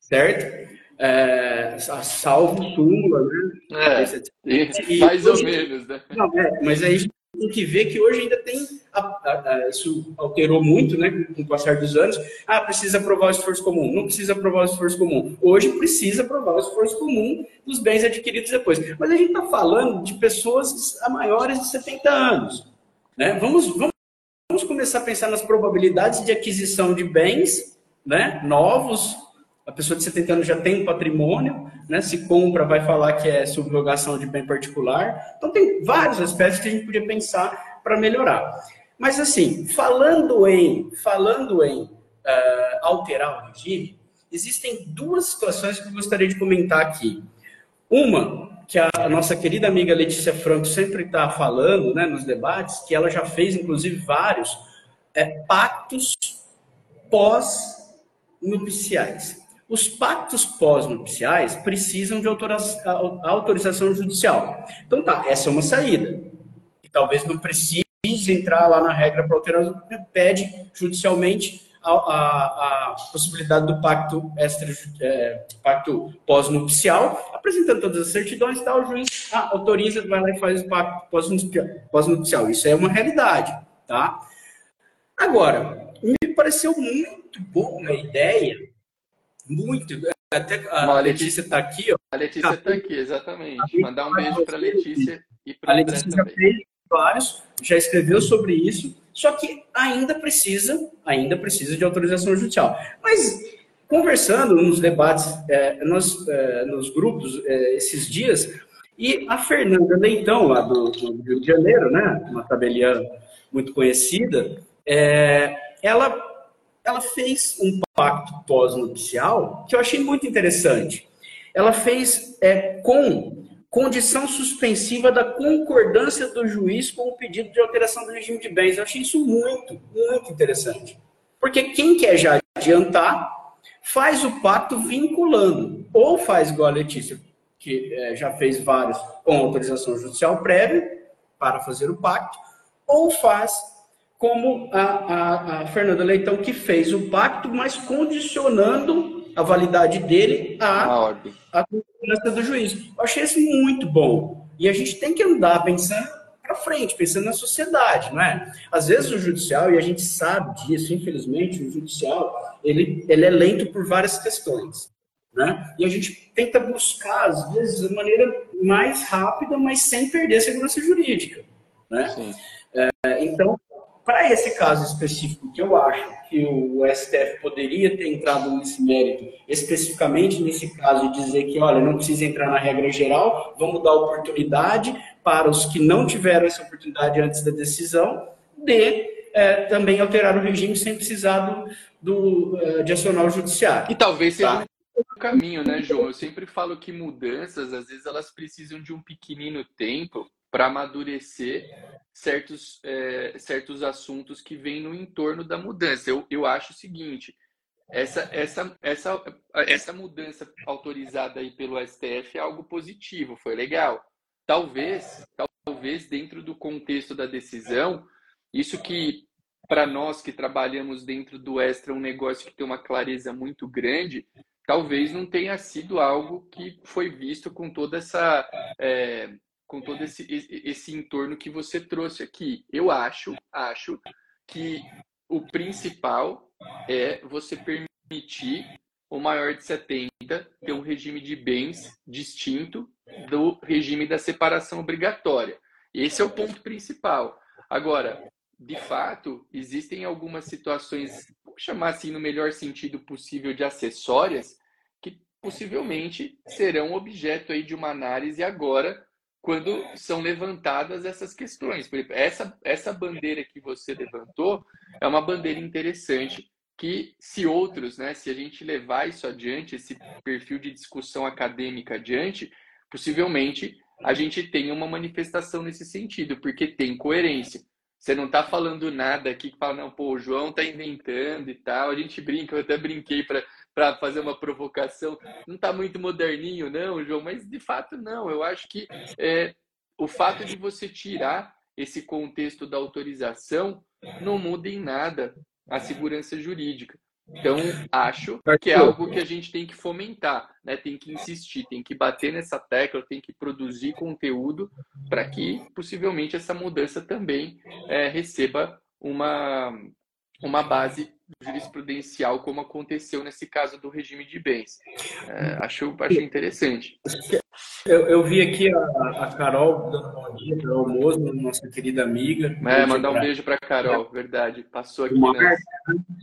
[0.00, 0.64] certo?
[0.96, 4.04] É, salvo súmula, né?
[4.46, 6.00] É, e, mais ou menos, né?
[6.16, 7.06] Não, é, mas aí
[7.38, 8.66] tem que ver que hoje ainda tem.
[8.92, 12.18] A, a, a, isso alterou muito, né, com o passar dos anos.
[12.46, 13.92] Ah, precisa aprovar o esforço comum.
[13.92, 15.36] Não precisa aprovar o esforço comum.
[15.42, 18.78] Hoje precisa aprovar o esforço comum dos bens adquiridos depois.
[18.98, 22.66] Mas a gente está falando de pessoas a maiores de 70 anos.
[23.16, 23.38] Né?
[23.38, 23.92] Vamos, vamos,
[24.50, 29.23] vamos começar a pensar nas probabilidades de aquisição de bens né, novos
[29.66, 32.02] a pessoa de 70 anos já tem um patrimônio, né?
[32.02, 35.36] se compra, vai falar que é subrogação de bem particular.
[35.38, 38.62] Então, tem vários aspectos que a gente podia pensar para melhorar.
[38.98, 41.90] Mas, assim, falando em, falando em uh,
[42.82, 43.98] alterar o regime,
[44.30, 47.24] existem duas situações que eu gostaria de comentar aqui.
[47.88, 52.94] Uma, que a nossa querida amiga Letícia Franco sempre está falando né, nos debates, que
[52.94, 54.58] ela já fez, inclusive, vários
[55.14, 56.14] é, pactos
[57.10, 59.42] pós-nupciais.
[59.68, 64.66] Os pactos pós-nupciais precisam de autorização judicial.
[64.86, 66.20] Então tá, essa é uma saída.
[66.82, 67.84] E talvez não precise
[68.28, 69.72] entrar lá na regra para alterar,
[70.12, 74.32] pede judicialmente a, a, a, possibilidade do pacto
[75.00, 80.38] é, pacto pós-nupcial, apresentando todas as certidões, tá, o juiz ah, autoriza, vai lá e
[80.38, 81.10] faz o pacto
[81.90, 82.50] pós-nupcial.
[82.50, 83.54] Isso é uma realidade,
[83.86, 84.20] tá?
[85.16, 88.73] Agora, me pareceu muito boa a ideia
[89.48, 89.94] muito.
[90.32, 91.96] Até a, Letícia está aqui, ó.
[92.10, 93.78] A Letícia está aqui, exatamente.
[93.78, 96.56] Mandar um beijo para a Letícia e para a Letícia já fez
[96.88, 102.76] vários, já escreveu sobre isso, só que ainda precisa, ainda precisa de autorização judicial.
[103.02, 103.42] Mas
[103.88, 108.52] conversando nos debates, é, nos, é, nos grupos é, esses dias,
[108.98, 113.04] e a Fernanda Leitão, lá do, do Rio de Janeiro, né, uma tabeliana
[113.52, 116.33] muito conhecida, é, ela
[116.84, 121.08] ela fez um pacto pós-nupcial que eu achei muito interessante.
[121.54, 128.04] Ela fez é, com condição suspensiva da concordância do juiz com o pedido de alteração
[128.04, 128.76] do regime de bens.
[128.76, 130.98] Eu achei isso muito, muito interessante.
[131.40, 135.86] Porque quem quer já adiantar, faz o pacto vinculando.
[135.92, 137.18] Ou faz igual a Letícia,
[137.58, 141.02] que é, já fez vários com autorização judicial prévia
[141.38, 142.38] para fazer o pacto,
[142.86, 143.73] ou faz
[144.24, 150.56] como a, a, a, Fernanda Leitão, que fez o pacto, mas condicionando a validade dele
[150.62, 151.14] à
[151.52, 152.72] a confiança do juiz.
[152.96, 154.48] Eu achei isso muito bom.
[154.58, 156.08] E a gente tem que andar pensando
[156.42, 158.50] para frente, pensando na sociedade, não é?
[158.72, 163.30] Às vezes o judicial, e a gente sabe disso, infelizmente, o judicial, ele, ele é
[163.30, 164.90] lento por várias questões.
[165.34, 165.74] Né?
[165.78, 170.40] E a gente tenta buscar, às vezes, de maneira mais rápida, mas sem perder a
[170.40, 171.44] segurança jurídica.
[171.90, 172.34] Né?
[172.72, 173.60] É, então,
[174.04, 179.32] para esse caso específico, que eu acho que o STF poderia ter entrado nesse mérito,
[179.48, 183.94] especificamente nesse caso, e dizer que, olha, não precisa entrar na regra geral, vamos dar
[183.94, 190.36] oportunidade para os que não tiveram essa oportunidade antes da decisão, de é, também alterar
[190.36, 193.90] o regime sem precisar do, do, é, de acionar o judiciário.
[193.90, 194.66] E talvez seja tá?
[194.98, 196.06] um caminho, né, João?
[196.06, 201.68] Eu sempre falo que mudanças, às vezes, elas precisam de um pequenino tempo para amadurecer
[202.14, 206.08] certos, é, certos assuntos que vêm no entorno da mudança.
[206.08, 207.36] Eu, eu acho o seguinte,
[207.90, 209.22] essa, essa, essa,
[209.54, 214.02] essa mudança autorizada aí pelo STF é algo positivo, foi legal.
[214.46, 215.26] Talvez,
[215.64, 218.06] talvez dentro do contexto da decisão,
[218.52, 219.26] isso que
[219.68, 224.26] para nós que trabalhamos dentro do Extra um negócio que tem uma clareza muito grande,
[224.66, 228.48] talvez não tenha sido algo que foi visto com toda essa
[228.78, 229.34] é,
[229.74, 232.64] com todo esse, esse entorno que você trouxe aqui.
[232.72, 234.00] Eu acho, acho
[234.46, 234.80] que
[235.28, 236.48] o principal
[236.88, 238.64] é você permitir
[239.10, 240.08] o maior de 70
[240.64, 242.88] ter um regime de bens distinto
[243.28, 245.58] do regime da separação obrigatória.
[245.92, 247.36] Esse é o ponto principal.
[247.68, 254.56] Agora, de fato, existem algumas situações, vou chamar assim no melhor sentido possível, de acessórias,
[255.02, 259.04] que possivelmente serão objeto aí de uma análise agora,
[259.44, 261.90] quando são levantadas essas questões.
[262.08, 264.64] Essa, essa bandeira que você levantou
[264.98, 269.98] é uma bandeira interessante que se outros, né, se a gente levar isso adiante, esse
[270.24, 272.50] perfil de discussão acadêmica adiante,
[272.90, 277.60] possivelmente a gente tem uma manifestação nesse sentido, porque tem coerência.
[277.98, 281.54] Você não está falando nada aqui que fala, não, pô, o João está inventando e
[281.54, 281.90] tal.
[281.90, 283.44] A gente brinca, eu até brinquei para
[284.00, 285.18] fazer uma provocação.
[285.46, 288.30] Não está muito moderninho, não, João, mas de fato não.
[288.30, 288.86] Eu acho que
[289.18, 289.54] é,
[289.98, 293.84] o fato de você tirar esse contexto da autorização
[294.20, 295.34] não muda em nada
[295.68, 296.98] a segurança jurídica.
[297.28, 297.56] Então,
[297.90, 300.76] acho que é algo que a gente tem que fomentar, né?
[300.76, 304.70] tem que insistir, tem que bater nessa tecla, tem que produzir conteúdo
[305.08, 307.58] para que, possivelmente, essa mudança também
[307.88, 309.72] é, receba uma,
[310.42, 314.78] uma base jurisprudencial, como aconteceu nesse caso do regime de bens.
[315.28, 316.98] É, acho, acho interessante.
[317.86, 318.78] Eu, eu vi aqui a,
[319.24, 322.56] a Carol dando bom dia para o almoço, nossa querida amiga.
[322.66, 324.62] É, mandar um beijo para a Carol, verdade.
[324.64, 325.18] Passou aqui.
[325.18, 325.56] Mar, né?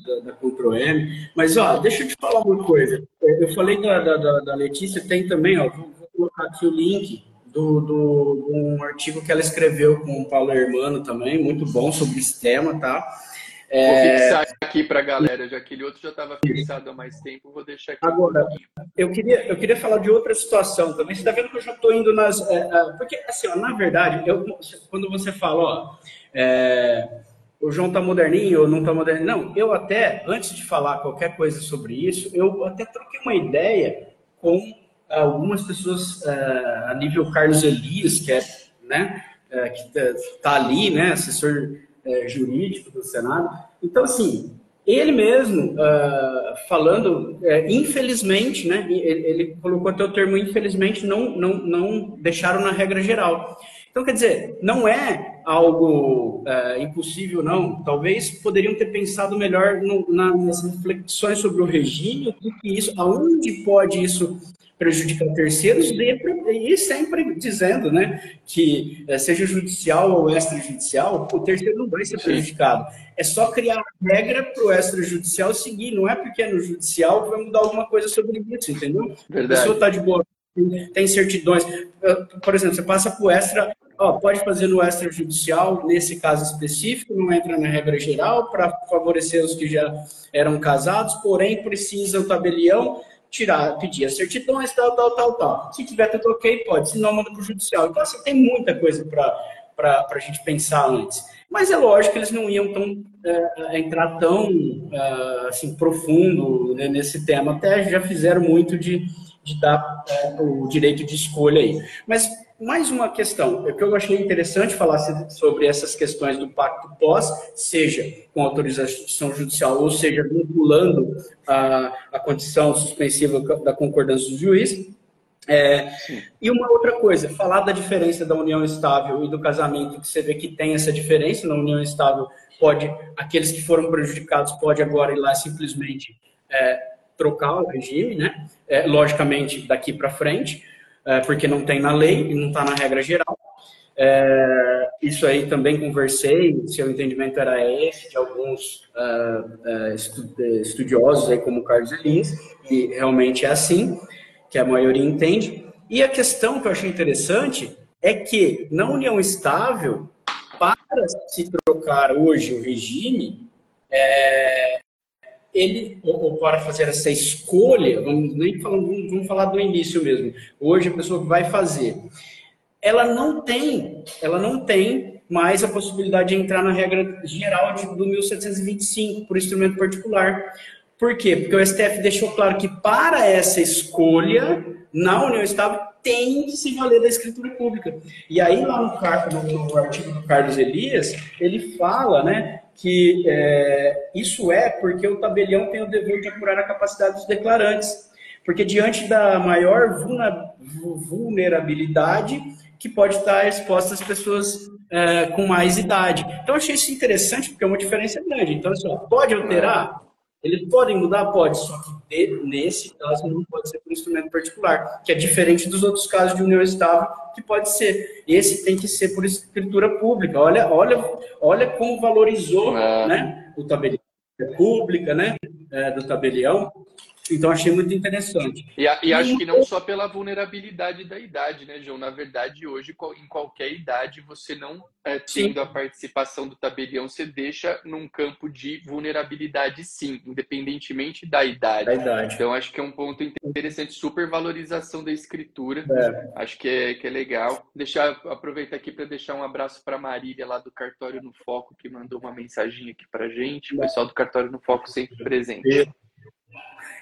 [0.06, 1.30] da, da Control M.
[1.36, 3.02] Mas, ó, deixa eu te falar uma coisa.
[3.22, 7.24] Eu falei da, da, da Letícia, tem também, ó, vou, vou colocar aqui o link
[7.46, 12.20] do, do, um artigo que ela escreveu com o Paulo Hermano também, muito bom sobre
[12.20, 13.06] esse tema, tá?
[13.72, 13.88] É...
[13.88, 17.22] Vou fixar aqui para a galera, já que aquele outro já estava fixado há mais
[17.22, 18.06] tempo, vou deixar aqui.
[18.06, 18.46] Agora,
[18.98, 21.16] eu queria, eu queria falar de outra situação também.
[21.16, 22.42] Você está vendo que eu já estou indo nas.
[22.50, 24.46] É, é, porque, assim, ó, na verdade, eu,
[24.90, 25.96] quando você fala, ó,
[26.34, 27.22] é,
[27.62, 29.26] o João está moderninho ou não está moderninho.
[29.26, 34.10] Não, eu até, antes de falar qualquer coisa sobre isso, eu até troquei uma ideia
[34.42, 34.60] com
[35.10, 38.42] algumas pessoas é, a nível Carlos Elias, que é,
[38.84, 43.50] né, é, que está tá ali, né, assessor é, jurídico do Senado.
[43.82, 44.52] Então, assim,
[44.86, 51.38] ele mesmo, uh, falando, é, infelizmente, né, ele, ele, colocou até o termo infelizmente, não,
[51.38, 53.60] não, não deixaram na regra geral.
[53.92, 57.84] Então, quer dizer, não é algo uh, impossível, não.
[57.84, 62.94] Talvez poderiam ter pensado melhor no, na, nas reflexões sobre o regime, do que isso,
[62.98, 64.40] aonde pode isso
[64.82, 71.88] prejudicar terceiros, e sempre dizendo né, que eh, seja judicial ou extrajudicial, o terceiro não
[71.88, 72.92] vai ser prejudicado.
[73.16, 77.30] É só criar regra para o extrajudicial seguir, não é porque é no judicial que
[77.30, 79.16] vai mudar alguma coisa sobre isso, entendeu?
[79.30, 79.54] Verdade.
[79.54, 80.26] A pessoa está de boa,
[80.94, 81.66] tem certidões.
[82.44, 87.14] Por exemplo, você passa para o extra, ó, pode fazer no extrajudicial, nesse caso específico,
[87.14, 89.94] não entra na regra geral, para favorecer os que já
[90.34, 95.74] eram casados, porém precisa o tabelião tirar, pedir as certidões, tal, tal, tal, tal.
[95.74, 97.88] Se tiver tudo ok, pode, se não, manda para o judicial.
[97.88, 101.24] Então, assim, tem muita coisa para a gente pensar antes.
[101.50, 104.50] Mas é lógico que eles não iam tão, é, entrar tão
[104.92, 107.54] é, assim, profundo né, nesse tema.
[107.54, 109.06] Até já fizeram muito de,
[109.54, 111.84] de dar é, o direito de escolha aí.
[112.08, 112.30] Mas
[112.62, 115.00] mais uma questão, é que eu achei interessante falar
[115.30, 122.20] sobre essas questões do pacto pós, seja com autorização judicial, ou seja, vinculando a, a
[122.20, 124.92] condição suspensiva da concordância do juiz.
[125.48, 125.92] É,
[126.40, 130.22] e uma outra coisa, falar da diferença da união estável e do casamento, que você
[130.22, 132.28] vê que tem essa diferença, na união estável
[132.60, 136.16] pode, aqueles que foram prejudicados pode agora ir lá simplesmente
[136.48, 136.91] é,
[137.22, 138.48] trocar o regime, né?
[138.68, 140.64] É, logicamente daqui para frente
[141.06, 143.38] é, porque não tem na lei e não está na regra geral.
[143.96, 151.38] É, isso aí também conversei, seu entendimento era esse, de alguns uh, uh, estudiosos, aí,
[151.38, 152.34] como Carlos Elins,
[152.70, 154.00] e realmente é assim,
[154.50, 155.68] que a maioria entende.
[155.90, 160.10] E a questão que eu achei interessante é que na união estável,
[160.58, 163.48] para se trocar hoje o regime,
[163.92, 164.80] é,
[165.54, 170.34] ele, ou, para fazer essa escolha, vamos nem vamos, vamos falar do início mesmo.
[170.60, 171.96] Hoje a pessoa vai fazer,
[172.82, 177.86] ela não tem, ela não tem mais a possibilidade de entrar na regra geral de,
[177.96, 180.54] do 1725 por instrumento particular.
[180.98, 181.36] Por quê?
[181.36, 186.76] Porque o STF deixou claro que para essa escolha, na União Estável, tem que se
[186.76, 187.96] valer da escritura pública.
[188.30, 194.10] E aí, lá no, no, no artigo do Carlos Elias, ele fala né, que é,
[194.16, 198.10] isso é porque o tabelião tem o dever de apurar a capacidade dos declarantes.
[198.46, 200.04] Porque diante da maior
[201.08, 202.42] vulnerabilidade
[202.80, 206.26] que pode estar exposta às pessoas é, com mais idade.
[206.42, 208.54] Então, achei isso interessante, porque é uma diferença grande.
[208.54, 210.02] Então, assim, pode alterar?
[210.44, 211.26] Eles podem mudar?
[211.28, 215.70] Pode, só que de, nesse caso não pode ser por instrumento particular, que é diferente
[215.70, 218.24] dos outros casos de união estável, que pode ser.
[218.28, 220.40] Esse tem que ser por escritura pública.
[220.40, 221.04] Olha, olha,
[221.40, 223.08] olha como valorizou é.
[223.08, 224.00] né, o tabelião
[224.58, 225.36] pública, né,
[225.72, 226.72] é, do tabelião.
[227.30, 228.66] Então, achei muito interessante.
[228.78, 231.98] E, e, acho que não só pela vulnerabilidade da idade, né, João?
[231.98, 235.60] Na verdade, hoje, em qualquer idade, você não é, tendo sim.
[235.60, 241.86] a participação do tabelião, você deixa num campo de vulnerabilidade, sim, independentemente da idade.
[241.86, 242.36] Da idade.
[242.36, 245.86] Então, acho que é um ponto interessante, supervalorização da escritura.
[245.90, 246.42] É.
[246.42, 247.70] Acho que é, que é legal.
[247.76, 251.90] Deixar, aproveitar aqui para deixar um abraço para Marília, lá do Cartório no Foco, que
[251.90, 253.76] mandou uma mensagem aqui para gente.
[253.76, 255.92] O pessoal do Cartório no Foco sempre presente.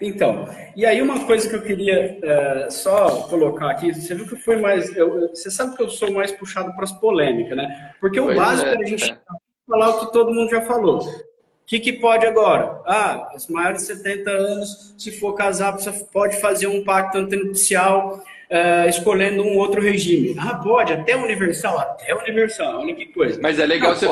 [0.02, 4.38] Então, e aí uma coisa que eu queria é, só colocar aqui, você viu que
[4.38, 4.95] foi mais.
[4.95, 7.93] Eu, você sabe que eu sou mais puxado para as polêmicas, né?
[8.00, 9.18] Porque pois o básico é, é a gente é.
[9.68, 11.00] falar o que todo mundo já falou.
[11.00, 11.24] O
[11.66, 12.82] que, que pode agora?
[12.86, 18.24] Ah, os maiores de 70 anos, se for casar, você pode fazer um pacto antenupcial
[18.52, 20.36] uh, escolhendo um outro regime.
[20.38, 23.39] Ah, pode, até universal, até universal, olha que coisa.
[23.41, 24.08] Mas é legal, você,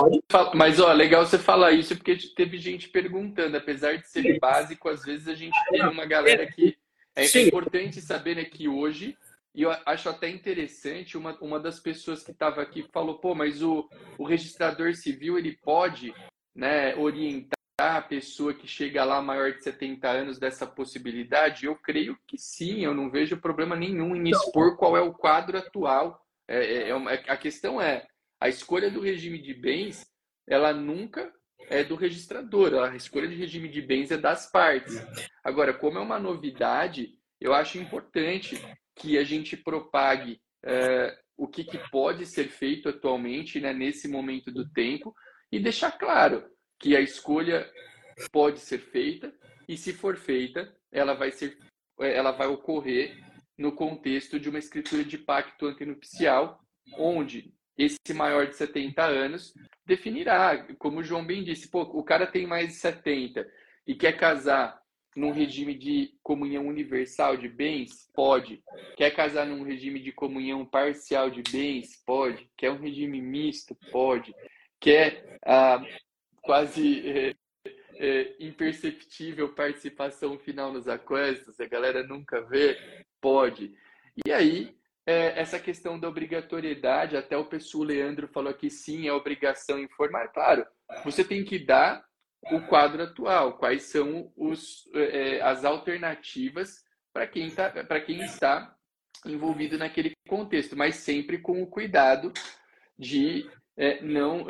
[0.54, 4.40] mas, ó, legal você falar isso, porque teve gente perguntando, apesar de ser Sim.
[4.40, 6.78] básico, às vezes a gente tem uma galera que
[7.16, 7.48] é Sim.
[7.48, 9.18] importante saber né, que hoje
[9.58, 13.64] e eu acho até interessante, uma, uma das pessoas que estava aqui falou, pô, mas
[13.64, 16.14] o, o registrador civil, ele pode
[16.56, 21.66] né, orientar a pessoa que chega lá maior de 70 anos dessa possibilidade?
[21.66, 25.58] Eu creio que sim, eu não vejo problema nenhum em expor qual é o quadro
[25.58, 26.20] atual.
[26.48, 28.08] É, é, é uma, a questão é,
[28.42, 30.08] a escolha do regime de bens,
[30.48, 31.32] ela nunca
[31.70, 34.96] é do registrador, a escolha de regime de bens é das partes.
[35.44, 38.60] Agora, como é uma novidade, eu acho importante
[38.96, 44.52] que a gente propague é, o que, que, pode ser feito atualmente, né, nesse momento
[44.52, 45.14] do tempo,
[45.52, 46.44] e deixar claro,
[46.80, 47.70] que a escolha
[48.32, 49.34] pode ser feita
[49.68, 51.58] e se for feita, ela vai ser
[52.00, 53.18] ela vai ocorrer
[53.58, 56.62] no contexto de uma escritura de pacto antenupcial,
[56.96, 59.54] onde esse maior de 70 anos
[59.86, 63.48] definirá, como o João bem disse, pô, o cara tem mais de 70
[63.86, 64.80] e quer casar
[65.16, 68.08] num regime de comunhão universal de bens?
[68.14, 68.62] Pode.
[68.96, 72.04] Quer casar num regime de comunhão parcial de bens?
[72.06, 72.48] Pode.
[72.56, 73.76] Quer um regime misto?
[73.92, 74.36] Pode.
[74.80, 75.84] Quer ah,
[76.48, 77.36] quase é,
[77.96, 82.80] é, imperceptível participação final nos aquestos, a galera nunca vê,
[83.20, 83.76] pode.
[84.26, 84.74] E aí,
[85.06, 90.30] é, essa questão da obrigatoriedade, até o pessoal Leandro falou que sim, é obrigação informar.
[90.30, 90.66] Claro,
[91.04, 92.02] você tem que dar
[92.50, 96.82] o quadro atual, quais são os, é, as alternativas
[97.12, 97.70] para quem, tá,
[98.06, 98.74] quem está
[99.26, 102.32] envolvido naquele contexto, mas sempre com o cuidado
[102.98, 104.46] de é, não.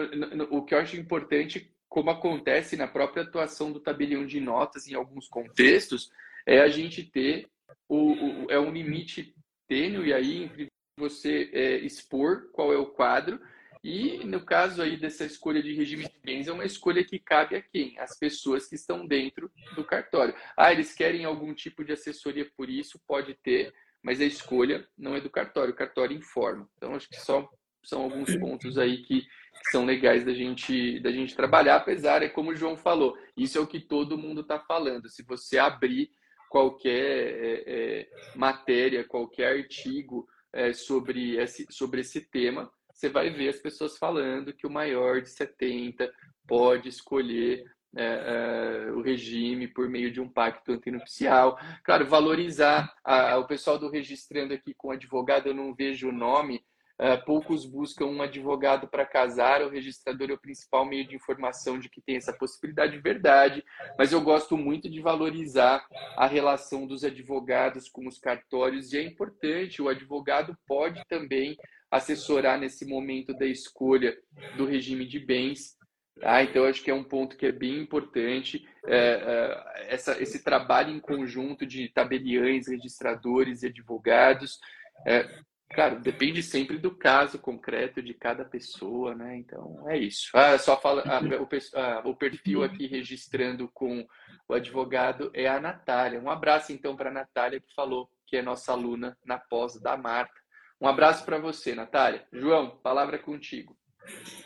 [0.49, 4.93] O que eu acho importante como acontece na própria atuação do tabelião de notas em
[4.93, 6.11] alguns contextos,
[6.45, 7.47] é a gente ter
[7.87, 9.35] o, o é um limite
[9.67, 10.67] tênue aí entre
[10.97, 13.39] você é, expor qual é o quadro
[13.83, 17.55] e no caso aí dessa escolha de regime de bens é uma escolha que cabe
[17.55, 17.97] a quem?
[17.99, 20.35] As pessoas que estão dentro do cartório.
[20.57, 25.15] Ah, eles querem algum tipo de assessoria por isso, pode ter, mas a escolha não
[25.15, 26.67] é do cartório, o cartório informa.
[26.75, 27.49] Então acho que só
[27.87, 29.25] são alguns pontos aí que,
[29.71, 33.61] são legais da gente, da gente trabalhar, apesar, é como o João falou, isso é
[33.61, 35.09] o que todo mundo está falando.
[35.09, 36.11] Se você abrir
[36.49, 43.49] qualquer é, é, matéria, qualquer artigo é, sobre, esse, sobre esse tema, você vai ver
[43.49, 46.11] as pessoas falando que o maior de 70
[46.47, 47.63] pode escolher
[47.95, 51.59] é, é, o regime por meio de um pacto antinupcial.
[51.83, 56.63] Claro, valorizar a, o pessoal do registrando aqui com advogado, eu não vejo o nome,
[56.99, 61.77] Uh, poucos buscam um advogado para casar, o registrador é o principal meio de informação
[61.77, 63.63] de que tem essa possibilidade de verdade,
[63.99, 65.85] mas eu gosto muito de valorizar
[66.15, 71.55] a relação dos advogados com os cartórios e é importante, o advogado pode também
[71.91, 74.17] assessorar nesse momento da escolha
[74.57, 75.77] do regime de bens.
[76.19, 76.41] Tá?
[76.43, 80.91] Então, acho que é um ponto que é bem importante, é, é, essa, esse trabalho
[80.91, 84.57] em conjunto de tabeliães, registradores e advogados,
[85.05, 85.29] é,
[85.69, 89.37] Claro, depende sempre do caso concreto de cada pessoa, né?
[89.37, 90.29] Então é isso.
[90.33, 94.07] Ah, só fala ah, o, ah, o, perfil aqui registrando com
[94.47, 96.21] o advogado é a Natália.
[96.21, 99.97] Um abraço então para a Natália que falou que é nossa aluna na pós da
[99.97, 100.33] Marta.
[100.79, 102.25] Um abraço para você, Natália.
[102.31, 103.75] João, palavra contigo.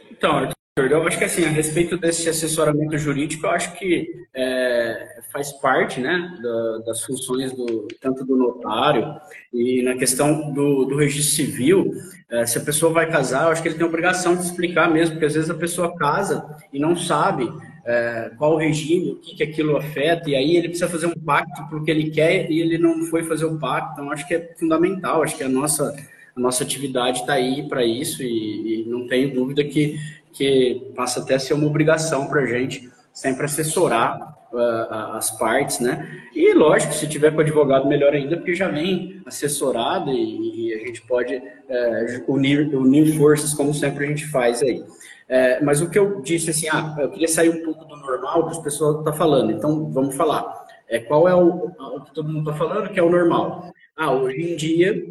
[0.09, 5.51] Então, eu acho que assim, a respeito desse assessoramento jurídico, eu acho que é, faz
[5.51, 9.13] parte né, da, das funções do, tanto do notário
[9.53, 11.91] e na questão do, do registro civil,
[12.29, 15.15] é, se a pessoa vai casar, eu acho que ele tem obrigação de explicar mesmo,
[15.15, 16.41] porque às vezes a pessoa casa
[16.71, 17.51] e não sabe
[17.85, 21.19] é, qual o regime, o que, que aquilo afeta, e aí ele precisa fazer um
[21.19, 24.53] pacto porque ele quer e ele não foi fazer o pacto, então acho que é
[24.57, 25.93] fundamental, acho que a nossa,
[26.33, 29.99] a nossa atividade está aí para isso e, e não tenho dúvida que
[30.33, 34.19] que passa até a ser uma obrigação para a gente sempre assessorar
[34.53, 36.09] uh, as partes, né?
[36.33, 40.77] E lógico, se tiver com advogado, melhor ainda, porque já vem assessorado e, e a
[40.79, 44.79] gente pode uh, unir, unir forças, como sempre a gente faz aí.
[44.79, 48.45] Uh, mas o que eu disse assim, ah, eu queria sair um pouco do normal
[48.45, 50.61] que as pessoas estão tá falando, então vamos falar.
[50.89, 53.71] É, qual é o, o que todo mundo está falando, que é o normal?
[53.95, 55.05] Ah, hoje em dia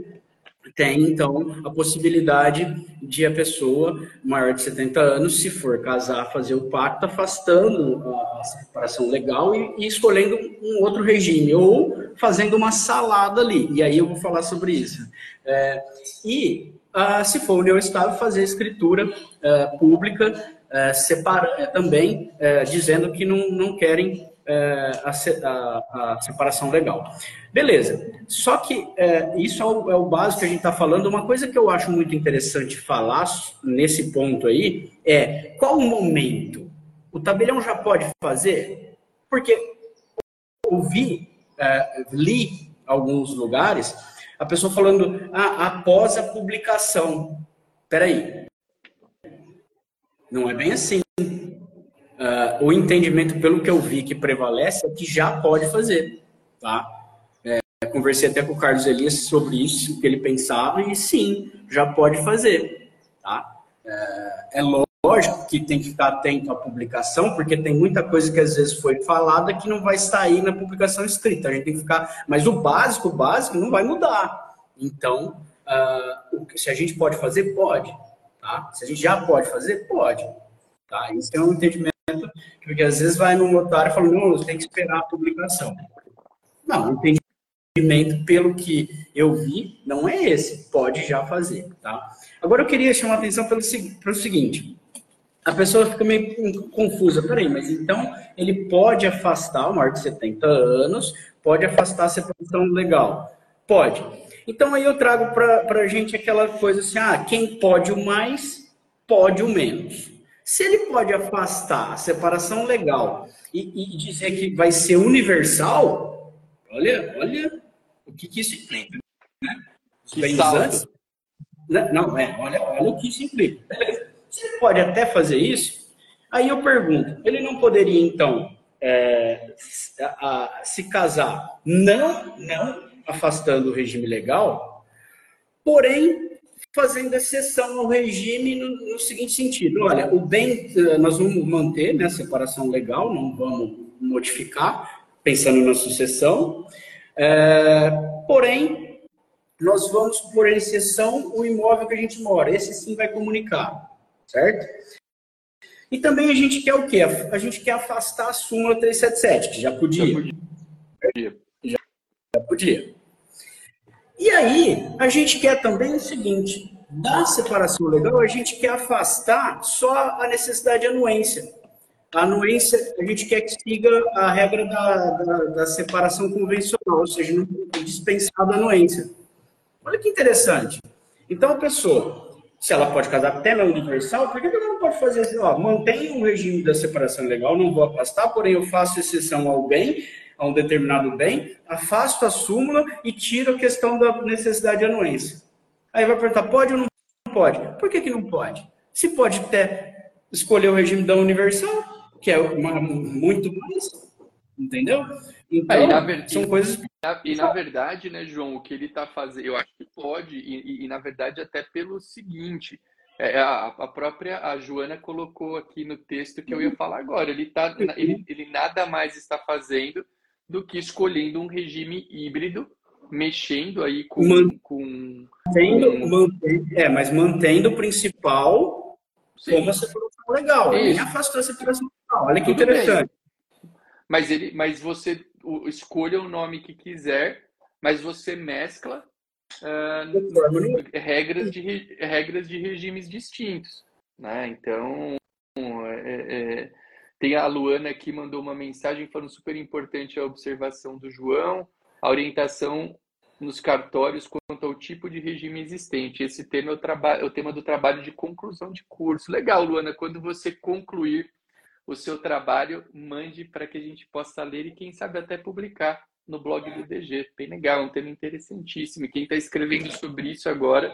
[0.75, 6.55] tem então a possibilidade de a pessoa maior de 70 anos, se for casar, fazer
[6.55, 12.71] o pacto, afastando a separação legal e, e, escolhendo um outro regime, ou fazendo uma
[12.71, 13.69] salada ali.
[13.73, 15.09] E aí eu vou falar sobre isso.
[15.45, 15.83] É,
[16.25, 19.09] e ah, se for união estável, fazer escritura
[19.43, 26.21] é, pública, é, separa, também é, dizendo que não, não querem é, a, a, a,
[26.21, 27.15] separação legal.
[27.53, 28.13] Beleza.
[28.27, 31.07] Só que é, isso é o, é o, básico que a gente está falando.
[31.07, 33.25] Uma coisa que eu acho muito interessante falar
[33.63, 36.71] nesse ponto aí é qual o momento?
[37.13, 38.97] O tabelião já pode fazer?
[39.29, 39.57] Porque
[40.67, 41.29] ouvi,
[41.59, 43.97] é, li alguns lugares
[44.41, 47.47] a pessoa falando ah, após a publicação.
[47.91, 48.47] Peraí.
[50.31, 51.03] Não é bem assim.
[52.21, 56.23] Uh, o entendimento, pelo que eu vi, que prevalece é que já pode fazer,
[56.61, 56.87] tá?
[57.43, 61.51] É, conversei até com o Carlos Elias sobre isso, o que ele pensava, e sim,
[61.67, 62.91] já pode fazer,
[63.23, 63.51] tá?
[63.87, 64.63] É, é
[65.03, 68.79] lógico que tem que ficar atento à publicação, porque tem muita coisa que às vezes
[68.79, 72.27] foi falada que não vai sair na publicação escrita, a gente tem que ficar...
[72.29, 74.57] Mas o básico, o básico não vai mudar.
[74.79, 77.91] Então, uh, se a gente pode fazer, pode,
[78.43, 78.69] tá?
[78.75, 80.23] Se a gente já pode fazer, pode.
[80.87, 81.15] Tá?
[81.15, 81.90] Isso é um entendimento
[82.65, 85.75] porque às vezes vai no notário e fala, não, você tem que esperar a publicação.
[86.67, 87.03] Não, o
[87.77, 90.71] entendimento, pelo que eu vi, não é esse.
[90.71, 92.11] Pode já fazer, tá?
[92.41, 93.61] Agora eu queria chamar a atenção pelo,
[94.03, 94.77] pelo seguinte.
[95.45, 97.23] A pessoa fica meio confusa.
[97.23, 103.35] Peraí, mas então ele pode afastar maior de 70 anos, pode afastar a separação legal?
[103.67, 104.05] Pode.
[104.47, 108.71] Então aí eu trago para a gente aquela coisa assim, ah, quem pode o mais,
[109.07, 110.11] pode o menos.
[110.51, 116.35] Se ele pode afastar a separação legal e, e dizer que vai ser universal,
[116.73, 117.63] olha, olha
[118.05, 118.99] o que, que isso implica.
[119.41, 119.55] Né?
[120.05, 120.13] Os
[121.69, 123.65] Não, não, é, olha, olha o que isso implica.
[123.69, 124.11] Beleza.
[124.29, 125.95] Se ele pode até fazer isso,
[126.33, 129.55] aí eu pergunto, ele não poderia, então, é,
[130.01, 130.07] a,
[130.59, 134.85] a, se casar não, não afastando o regime legal,
[135.63, 136.30] porém
[136.75, 141.95] fazendo exceção ao regime no, no, seguinte sentido: olha, o bem, eh, nós vamos manter
[141.95, 146.67] né, a separação legal, não vamos modificar, pensando na sucessão,
[147.17, 147.91] é,
[148.27, 149.01] porém,
[149.61, 153.91] nós vamos por exceção o imóvel que a gente mora, esse sim vai comunicar,
[154.27, 154.67] certo?
[155.91, 157.03] E também a gente quer o quê?
[157.03, 160.07] A gente quer afastar a súmula 377, que já podia.
[160.07, 160.13] Já
[161.03, 161.37] podia.
[161.65, 161.79] Já,
[162.37, 162.95] já podia.
[164.21, 169.65] E aí, a gente quer também o seguinte: da separação legal, a gente quer afastar
[169.65, 171.51] só a necessidade de anuência.
[172.15, 177.07] A anuência, a gente quer que siga a regra da, da, da separação convencional, ou
[177.07, 177.49] seja, não
[177.83, 179.09] dispensar a anuência.
[179.83, 180.83] Olha que interessante.
[181.31, 185.01] Então, a pessoa, se ela pode casar até na universal, por que ela não pode
[185.01, 185.39] fazer assim?
[185.39, 190.05] Mantém o regime da separação legal, não vou afastar, porém eu faço exceção ao bem
[190.41, 195.43] a um determinado bem, afasto a súmula e tiro a questão da necessidade de anuência.
[195.93, 196.89] Aí vai perguntar, pode ou não
[197.31, 197.79] pode?
[197.79, 198.67] Por que, que não pode?
[198.91, 201.71] Se pode até escolher o regime da universal,
[202.23, 204.11] que é uma, muito mais,
[204.59, 205.05] entendeu?
[205.51, 206.81] Então, Aí, na verdade, são coisas...
[207.23, 210.61] E na verdade, né, João, o que ele está fazendo, eu acho que pode, e,
[210.61, 212.81] e, e, na verdade até pelo seguinte,
[213.19, 217.31] é, a, a, própria a Joana colocou aqui no texto que eu ia falar agora,
[217.31, 220.05] ele, tá, ele, ele nada mais está fazendo
[220.51, 222.67] do que escolhendo um regime híbrido,
[223.09, 224.27] mexendo aí com.
[224.27, 224.49] Man...
[224.63, 224.85] com,
[225.47, 226.09] mantendo, com...
[226.09, 228.99] mantendo, é, mas mantendo o principal
[229.37, 229.53] Sim.
[229.53, 230.75] como a separação legal.
[230.75, 232.27] Ele afastou a separação legal.
[232.27, 233.11] Olha que Tudo interessante.
[233.63, 233.71] Bem.
[234.09, 235.25] Mas, ele, mas você
[235.67, 237.49] escolha o nome que quiser,
[237.81, 239.05] mas você mescla
[239.63, 241.61] uh, regras, de,
[242.01, 243.85] regras de regimes distintos.
[244.19, 244.49] Né?
[244.49, 245.17] Então,
[245.57, 246.73] É, é,
[247.21, 251.69] tem a Luana que mandou uma mensagem falando super importante a observação do João,
[252.01, 252.99] a orientação
[253.39, 256.23] nos cartórios quanto ao tipo de regime existente.
[256.23, 259.31] Esse tema é o, é o tema do trabalho de conclusão de curso.
[259.31, 261.31] Legal, Luana, quando você concluir
[261.87, 266.03] o seu trabalho, mande para que a gente possa ler e, quem sabe, até publicar
[266.27, 267.31] no blog do DG.
[267.37, 269.05] Bem legal, um tema interessantíssimo.
[269.05, 270.91] E quem está escrevendo sobre isso agora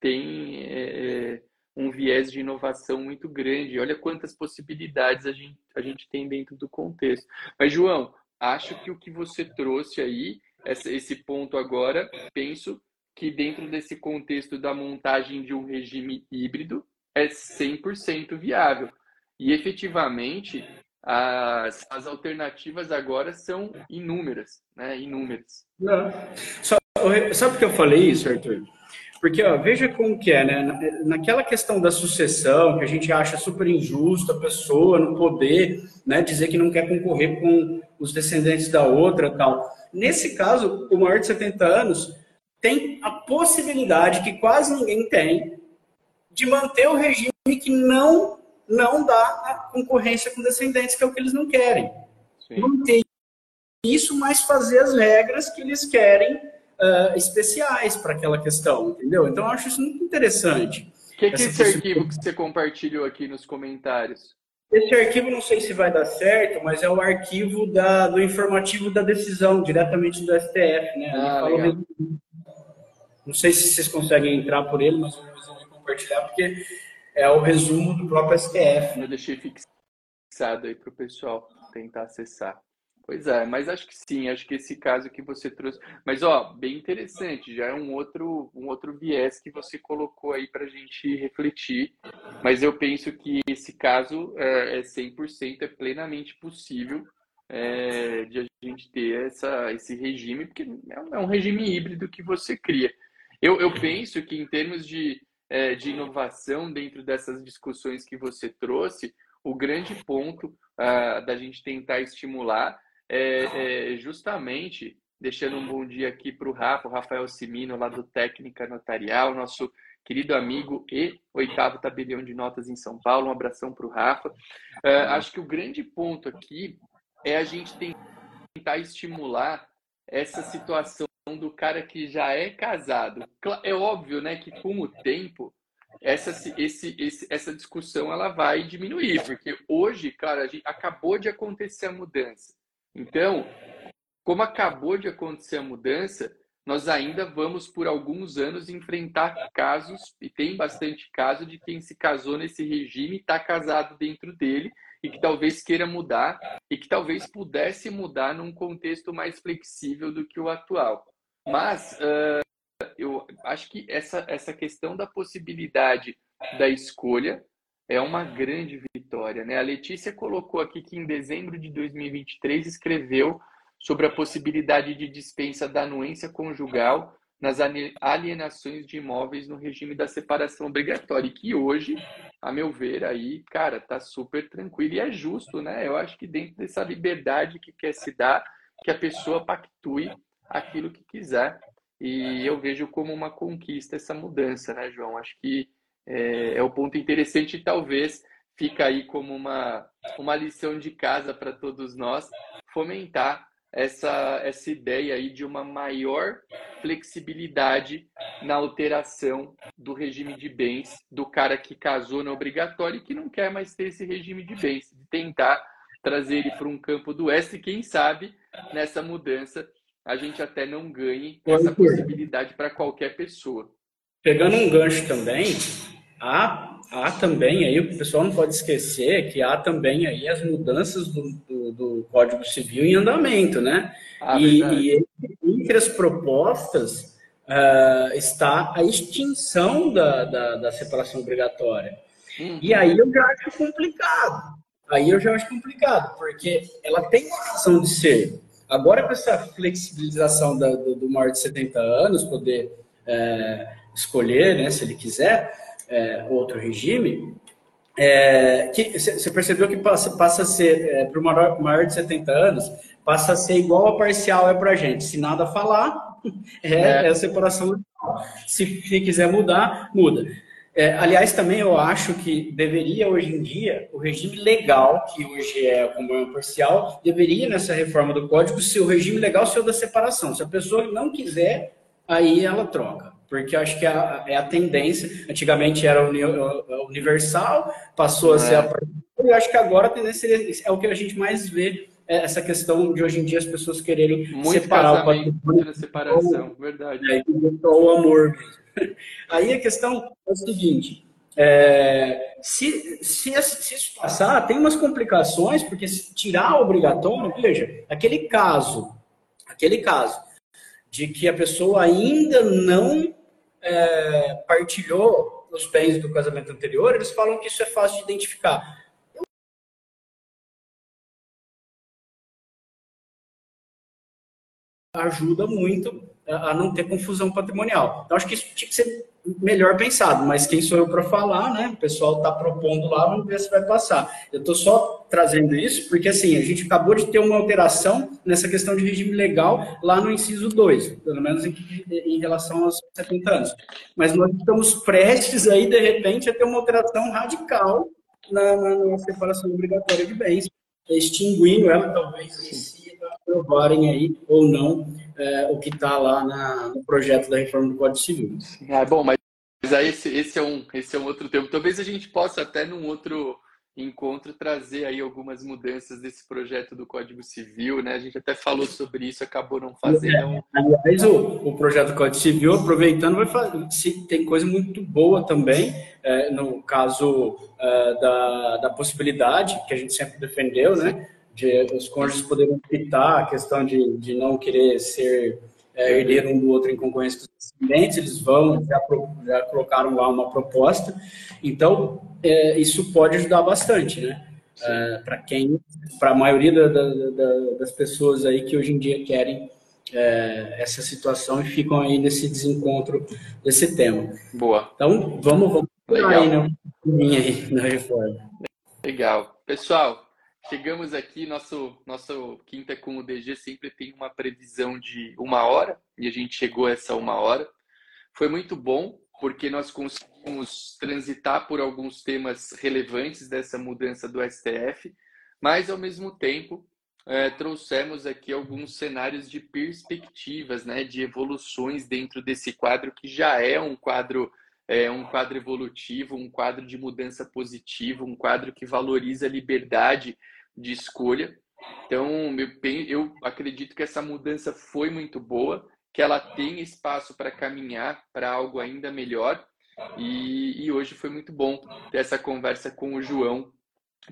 [0.00, 1.42] tem é,
[1.76, 3.78] um viés de inovação muito grande.
[3.78, 7.26] Olha quantas possibilidades a gente, a gente tem dentro do contexto.
[7.58, 12.80] Mas, João, acho que o que você trouxe aí, esse ponto agora, penso
[13.14, 18.88] que dentro desse contexto da montagem de um regime híbrido é 100% viável.
[19.38, 20.64] E efetivamente,
[21.02, 24.98] as, as alternativas agora são inúmeras, né?
[24.98, 25.66] Inúmeras.
[25.78, 26.10] Não.
[27.34, 28.62] Sabe por que eu falei isso, Arthur?
[29.24, 31.00] Porque, ó, veja como que é, né?
[31.02, 36.20] Naquela questão da sucessão, que a gente acha super injusto a pessoa não poder né,
[36.20, 39.66] dizer que não quer concorrer com os descendentes da outra tal.
[39.90, 42.14] Nesse caso, o maior de 70 anos
[42.60, 45.58] tem a possibilidade, que quase ninguém tem,
[46.30, 51.14] de manter o regime que não não dá a concorrência com descendentes, que é o
[51.14, 51.90] que eles não querem.
[52.46, 52.60] Sim.
[52.60, 53.00] Manter
[53.86, 56.52] isso, mas fazer as regras que eles querem
[56.84, 59.26] uh, especiais para aquela questão, entendeu?
[59.26, 60.92] Então, eu acho isso muito interessante.
[61.12, 64.34] O que, que é esse arquivo que você compartilhou aqui nos comentários?
[64.72, 68.90] Esse arquivo não sei se vai dar certo, mas é o arquivo da, do informativo
[68.90, 71.12] da decisão, diretamente do STF, né?
[71.14, 71.46] Ah,
[73.24, 76.66] não sei se vocês conseguem entrar por ele, mas eu vou compartilhar, porque
[77.14, 79.00] é o resumo do próprio STF.
[79.00, 82.60] Eu deixei fixado aí para o pessoal tentar acessar.
[83.06, 85.78] Pois é, mas acho que sim, acho que esse caso que você trouxe.
[86.06, 90.48] Mas, ó, bem interessante, já é um outro, um outro viés que você colocou aí
[90.48, 91.94] para a gente refletir.
[92.42, 97.06] Mas eu penso que esse caso é, é 100%, é plenamente possível
[97.48, 102.08] é, de a gente ter essa, esse regime, porque é um, é um regime híbrido
[102.08, 102.90] que você cria.
[103.42, 108.48] Eu, eu penso que, em termos de é, de inovação dentro dessas discussões que você
[108.48, 112.78] trouxe, o grande ponto uh, da gente tentar estimular
[113.08, 117.88] é, é, justamente, deixando um bom dia aqui para o Rafa, o Rafael Simino, lá
[117.88, 119.72] do Técnica Notarial, nosso
[120.04, 123.28] querido amigo e oitavo tabelião de notas em São Paulo.
[123.28, 124.28] Um abração para o Rafa.
[124.28, 126.78] Uh, acho que o grande ponto aqui
[127.24, 127.72] é a gente
[128.54, 129.66] tentar estimular
[130.06, 131.06] essa situação
[131.38, 133.24] do cara que já é casado.
[133.62, 135.54] É óbvio, né, que com o tempo
[136.00, 136.30] essa,
[136.60, 142.52] esse, esse, essa discussão ela vai diminuir, porque hoje, cara, acabou de acontecer a mudança.
[142.94, 143.44] Então,
[144.22, 146.34] como acabou de acontecer a mudança,
[146.66, 151.94] nós ainda vamos por alguns anos enfrentar casos, e tem bastante caso de quem se
[151.94, 154.72] casou nesse regime e está casado dentro dele
[155.02, 156.38] e que talvez queira mudar
[156.70, 161.04] e que talvez pudesse mudar num contexto mais flexível do que o atual.
[161.46, 162.40] Mas uh,
[162.96, 166.16] eu acho que essa, essa questão da possibilidade
[166.58, 167.44] da escolha
[167.88, 169.44] é uma grande vitória.
[169.44, 169.58] Né?
[169.58, 173.40] A Letícia colocou aqui que em dezembro de 2023 escreveu
[173.78, 177.58] sobre a possibilidade de dispensa da anuência conjugal nas
[178.00, 181.94] alienações de imóveis no regime da separação obrigatória, e que hoje,
[182.40, 185.86] a meu ver, aí, cara, tá super tranquilo e é justo, né?
[185.86, 188.42] Eu acho que dentro dessa liberdade que quer se dar,
[188.82, 190.10] que a pessoa pactue
[190.48, 191.58] aquilo que quiser.
[192.00, 195.18] E eu vejo como uma conquista essa mudança, né, João?
[195.18, 195.68] Acho que
[196.06, 198.22] é, é o ponto interessante e talvez
[198.56, 199.86] fica aí como uma,
[200.18, 202.28] uma lição de casa para todos nós,
[202.72, 206.38] fomentar essa, essa ideia aí de uma maior
[206.80, 208.08] flexibilidade
[208.42, 213.28] na alteração do regime de bens do cara que casou no obrigatório e que não
[213.28, 215.60] quer mais ter esse regime de bens, de tentar
[216.02, 218.34] trazer ele para um campo do oeste e quem sabe
[218.72, 219.68] nessa mudança
[220.04, 223.70] a gente até não ganhe essa possibilidade para qualquer pessoa.
[224.24, 225.54] Pegando um gancho também,
[226.18, 231.08] há, há também aí, o pessoal não pode esquecer que há também aí as mudanças
[231.08, 233.94] do, do, do Código Civil em andamento, né?
[234.22, 235.04] Ah, e, e,
[235.44, 237.14] entre as propostas
[237.46, 241.98] uh, está a extinção da, da, da separação obrigatória.
[242.40, 242.58] Uhum.
[242.62, 244.54] E aí eu já acho complicado.
[244.90, 248.40] Aí eu já acho complicado, porque ela tem uma razão de ser.
[248.70, 252.72] Agora, com essa flexibilização da, do, do, maior de 70 anos, poder
[253.06, 255.52] é, escolher, né, se ele quiser,
[255.88, 257.34] é, outro regime,
[257.96, 262.32] é, você percebeu que passa, passa a ser, é, para o maior, maior, de 70
[262.32, 262.70] anos,
[263.04, 265.04] passa a ser igual a parcial é para a gente.
[265.04, 266.18] Se nada falar,
[266.62, 267.06] é, é.
[267.06, 267.80] é a separação.
[268.46, 270.26] Se, se quiser mudar, muda.
[270.76, 275.64] É, aliás, também eu acho que deveria, hoje em dia, o regime legal, que hoje
[275.64, 279.62] é a comunhão parcial, deveria, nessa reforma do Código, ser o regime legal ser o
[279.62, 280.34] da separação.
[280.34, 281.76] Se a pessoa não quiser,
[282.08, 283.13] aí ela troca.
[283.28, 285.26] Porque eu acho que é a, é a tendência.
[285.30, 286.08] Antigamente era
[286.86, 288.56] universal, passou a ser é.
[288.58, 288.64] a
[289.22, 290.28] e eu acho que agora a tendência
[290.64, 293.46] é o que a gente mais vê é essa questão de hoje em dia as
[293.46, 295.74] pessoas quererem Muito separar o patrimônio.
[295.74, 297.00] separação, verdade.
[297.10, 297.22] É,
[297.66, 298.64] o amor mesmo.
[299.30, 301.06] Aí a questão é o seguinte:
[301.36, 308.28] é, se, se, se, isso passar, tem umas complicações, porque se tirar obrigatório, veja, aquele
[308.28, 308.94] caso,
[309.46, 310.20] aquele caso
[310.94, 313.12] de que a pessoa ainda não
[313.60, 318.84] é, partilhou os bens do casamento anterior, eles falam que isso é fácil de identificar.
[324.96, 328.02] ajuda muito a não ter confusão patrimonial.
[328.04, 329.10] Então, acho que isso tinha que ser
[329.40, 331.70] melhor pensado, mas quem sou eu para falar, né?
[331.72, 334.10] O pessoal está propondo lá, vamos ver se vai passar.
[334.32, 338.48] Eu estou só trazendo isso porque, assim, a gente acabou de ter uma alteração nessa
[338.48, 341.54] questão de regime legal lá no inciso 2, pelo menos em,
[341.88, 343.54] em relação aos 70 anos.
[343.96, 347.88] Mas nós estamos prestes aí, de repente, a ter uma alteração radical
[348.30, 350.48] na, na, na separação obrigatória de bens,
[350.90, 352.74] extinguindo ela, talvez,
[353.26, 354.86] aprovarem aí ou não
[355.18, 358.38] é, o que está lá na, no projeto da reforma do Código Civil.
[358.68, 359.18] É bom, mas
[359.72, 361.48] aí esse, esse, é um, esse é um outro tema.
[361.50, 363.38] Talvez a gente possa até num outro
[363.76, 367.94] encontro trazer aí algumas mudanças desse projeto do Código Civil, né?
[367.94, 370.36] A gente até falou sobre isso, acabou não fazendo.
[370.36, 374.80] É, aliás, o, o projeto do Código Civil, aproveitando, vai fazer, se, tem coisa muito
[374.80, 381.08] boa também, é, no caso é, da, da possibilidade, que a gente sempre defendeu, né?
[381.34, 385.38] De os cônjuges poderem optar a questão de, de não querer ser
[385.74, 388.80] é, herdeiro um do outro em concorrência com os descendentes, eles vão, já,
[389.26, 390.94] já colocaram lá uma proposta.
[391.42, 394.26] Então, é, isso pode ajudar bastante, né?
[394.62, 395.60] É, para quem,
[395.98, 399.50] para a maioria da, da, da, das pessoas aí que hoje em dia querem
[399.92, 403.04] é, essa situação e ficam aí nesse desencontro
[403.42, 404.12] desse tema.
[404.32, 404.70] Boa.
[404.74, 406.10] Então, vamos, vamos Legal.
[406.10, 406.50] aí, né?
[406.86, 408.30] aí na reforma.
[408.84, 409.34] Legal.
[409.44, 410.03] Pessoal,
[410.48, 415.80] Chegamos aqui, nosso, nosso Quinta com o DG sempre tem uma previsão de uma hora,
[415.96, 417.48] e a gente chegou a essa uma hora.
[418.12, 424.94] Foi muito bom, porque nós conseguimos transitar por alguns temas relevantes dessa mudança do STF,
[425.40, 426.68] mas, ao mesmo tempo,
[427.06, 433.40] é, trouxemos aqui alguns cenários de perspectivas, né, de evoluções dentro desse quadro, que já
[433.40, 434.30] é um quadro
[434.66, 440.16] é um quadro evolutivo, um quadro de mudança positiva, um quadro que valoriza a liberdade
[440.56, 441.36] de escolha.
[441.86, 442.34] Então,
[442.88, 448.30] eu acredito que essa mudança foi muito boa, que ela tem espaço para caminhar para
[448.30, 449.46] algo ainda melhor.
[449.98, 451.58] E, e, hoje foi muito bom
[451.90, 453.52] ter essa conversa com o João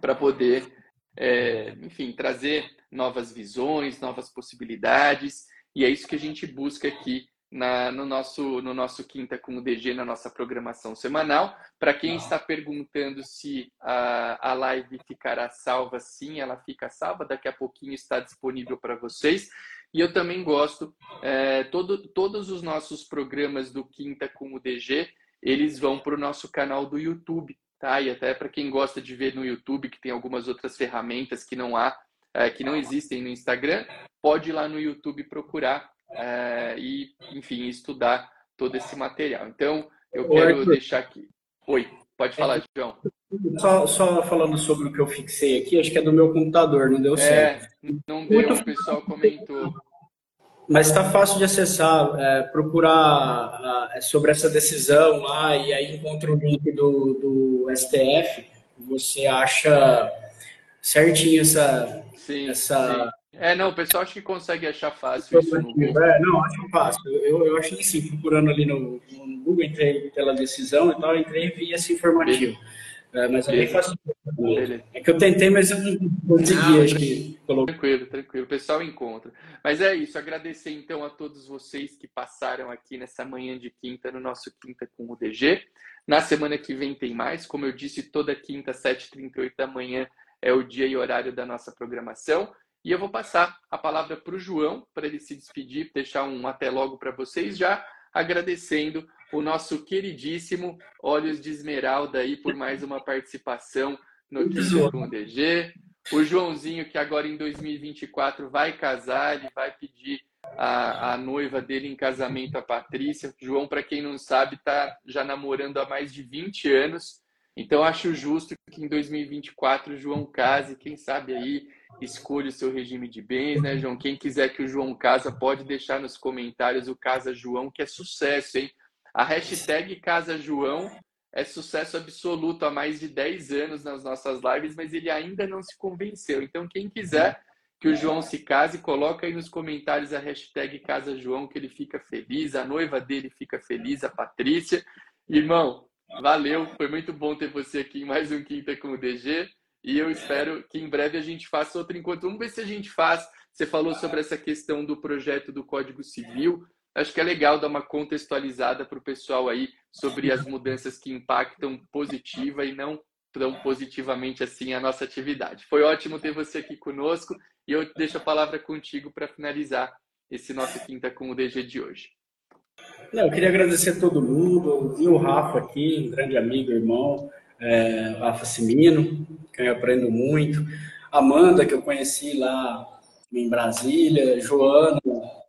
[0.01, 0.73] para poder,
[1.17, 5.47] é, enfim, trazer novas visões, novas possibilidades.
[5.75, 9.59] E é isso que a gente busca aqui na, no, nosso, no nosso Quinta com
[9.59, 11.55] o DG, na nossa programação semanal.
[11.79, 17.27] Para quem está perguntando se a, a live ficará salva, sim, ela fica salva.
[17.27, 19.51] Daqui a pouquinho está disponível para vocês.
[19.93, 25.11] E eu também gosto, é, todo, todos os nossos programas do Quinta com o DG,
[25.43, 28.01] eles vão para o nosso canal do YouTube, tá?
[28.01, 31.55] E até para quem gosta de ver no YouTube, que tem algumas outras ferramentas que
[31.55, 31.95] não há,
[32.33, 33.85] é, que não existem no Instagram,
[34.23, 39.49] pode ir lá no YouTube procurar é, e, enfim, estudar todo esse material.
[39.49, 41.29] Então, eu quero deixar aqui.
[41.67, 42.97] Oi, pode falar, é, João.
[43.59, 46.91] Só, só, falando sobre o que eu fixei aqui, acho que é do meu computador,
[46.91, 47.75] não deu é, certo.
[48.07, 48.53] Não deu, Muito...
[48.55, 49.73] o pessoal comentou.
[50.69, 56.31] Mas está fácil de acessar, é, procurar é, sobre essa decisão lá e aí encontra
[56.33, 58.47] o link do, do STF,
[58.79, 60.11] você acha
[60.81, 63.22] certinho essa, sim, essa sim.
[63.35, 65.99] É, não, o pessoal acha que consegue achar fácil isso no.
[66.03, 67.11] É, não, acho fácil.
[67.11, 71.47] Eu, eu achei assim, procurando ali no, no Google, entrei pela decisão e tal, entrei
[71.47, 72.59] e vi esse informativo.
[73.15, 73.95] É, mas é bem fácil.
[74.95, 77.33] É que eu tentei, mas eu não consegui, acho que
[77.67, 78.45] Tranquilo, tranquilo.
[78.45, 79.33] O pessoal encontra.
[79.63, 80.17] Mas é isso.
[80.17, 84.89] Agradecer então a todos vocês que passaram aqui nessa manhã de quinta no nosso Quinta
[84.97, 85.63] com o DG.
[86.07, 87.47] Na semana que vem tem mais.
[87.47, 90.09] Como eu disse, toda quinta, 7h38 da manhã
[90.41, 92.53] é o dia e horário da nossa programação.
[92.85, 96.47] E eu vou passar a palavra para o João, para ele se despedir, deixar um
[96.47, 102.83] até logo para vocês, já agradecendo o nosso queridíssimo Olhos de Esmeralda aí por mais
[102.83, 103.99] uma participação
[104.31, 105.73] no Quinto com o DG.
[106.13, 110.21] O Joãozinho, que agora em 2024 vai casar, ele vai pedir
[110.57, 113.33] a, a noiva dele em casamento, a Patrícia.
[113.41, 117.23] João, para quem não sabe, está já namorando há mais de 20 anos.
[117.57, 120.77] Então, acho justo que em 2024 o João case.
[120.77, 121.69] Quem sabe aí
[122.01, 123.97] escolha o seu regime de bens, né, João?
[123.97, 127.87] Quem quiser que o João casa, pode deixar nos comentários o Casa João, que é
[127.87, 128.71] sucesso, hein?
[129.15, 130.91] A hashtag Casa João
[131.33, 135.63] é sucesso absoluto há mais de 10 anos nas nossas lives, mas ele ainda não
[135.63, 136.43] se convenceu.
[136.43, 137.41] Então, quem quiser
[137.81, 141.69] que o João se case, coloca aí nos comentários a hashtag Casa João, que ele
[141.69, 144.85] fica feliz, a noiva dele fica feliz, a Patrícia.
[145.29, 145.89] Irmão,
[146.21, 149.51] valeu, foi muito bom ter você aqui em mais um Quinta com o DG.
[149.85, 152.23] E eu espero que em breve a gente faça outro encontro.
[152.23, 153.27] Vamos ver se a gente faz.
[153.53, 156.65] Você falou sobre essa questão do projeto do Código Civil.
[156.95, 161.13] Acho que é legal dar uma contextualizada para o pessoal aí sobre as mudanças que
[161.13, 163.01] impactam positiva e não
[163.33, 165.65] tão positivamente assim a nossa atividade.
[165.69, 167.35] Foi ótimo ter você aqui conosco
[167.67, 169.93] e eu deixo a palavra contigo para finalizar
[170.31, 172.11] esse nosso Quinta com o DG de hoje.
[173.13, 177.31] Não, eu queria agradecer a todo mundo, vi o Rafa aqui, um grande amigo, irmão,
[177.61, 180.65] é, Rafa Simino, que eu aprendo muito,
[181.11, 182.89] Amanda, que eu conheci lá
[183.33, 185.01] em Brasília, Joana,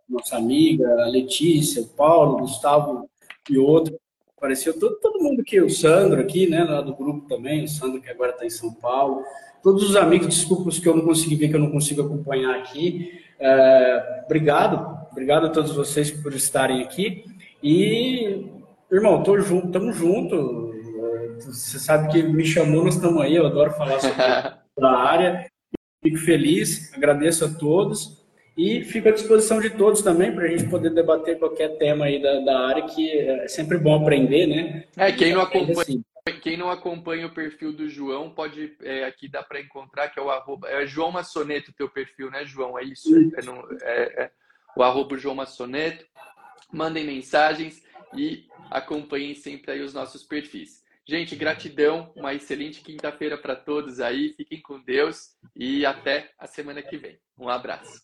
[0.10, 3.10] nossa amiga, Letícia, o Paulo, Gustavo
[3.50, 3.98] e outro.
[4.38, 8.02] Apareceu todo, todo mundo aqui, o Sandro aqui, né, lá do grupo também, o Sandro
[8.02, 9.24] que agora está em São Paulo.
[9.64, 12.56] Todos os amigos, desculpa os que eu não consegui ver, que eu não consigo acompanhar
[12.58, 13.22] aqui.
[13.40, 17.24] É, obrigado, obrigado a todos vocês por estarem aqui.
[17.64, 18.46] E,
[18.92, 20.63] irmão, tô junto, tamo junto.
[21.40, 24.22] Você sabe que me chamou, nós estamos aí, eu adoro falar sobre
[24.82, 25.48] a área.
[26.04, 28.24] Fico feliz, agradeço a todos.
[28.56, 32.22] E fico à disposição de todos também para a gente poder debater qualquer tema aí
[32.22, 34.84] da, da, área, que é sempre bom aprender, né?
[34.96, 36.04] É, quem não acompanha, assim.
[36.40, 40.22] quem não acompanha o perfil do João, pode é, aqui dá para encontrar, que é
[40.22, 40.70] o arroba.
[40.70, 42.78] É João Massoneto teu perfil, né, João?
[42.78, 43.10] É isso.
[43.36, 44.32] É, não, é, é
[44.76, 46.06] o arroba João Massoneto.
[46.72, 47.82] Mandem mensagens
[48.16, 50.83] e acompanhem sempre aí os nossos perfis.
[51.06, 54.34] Gente, gratidão, uma excelente quinta-feira para todos aí.
[54.38, 57.20] Fiquem com Deus e até a semana que vem.
[57.38, 58.02] Um abraço.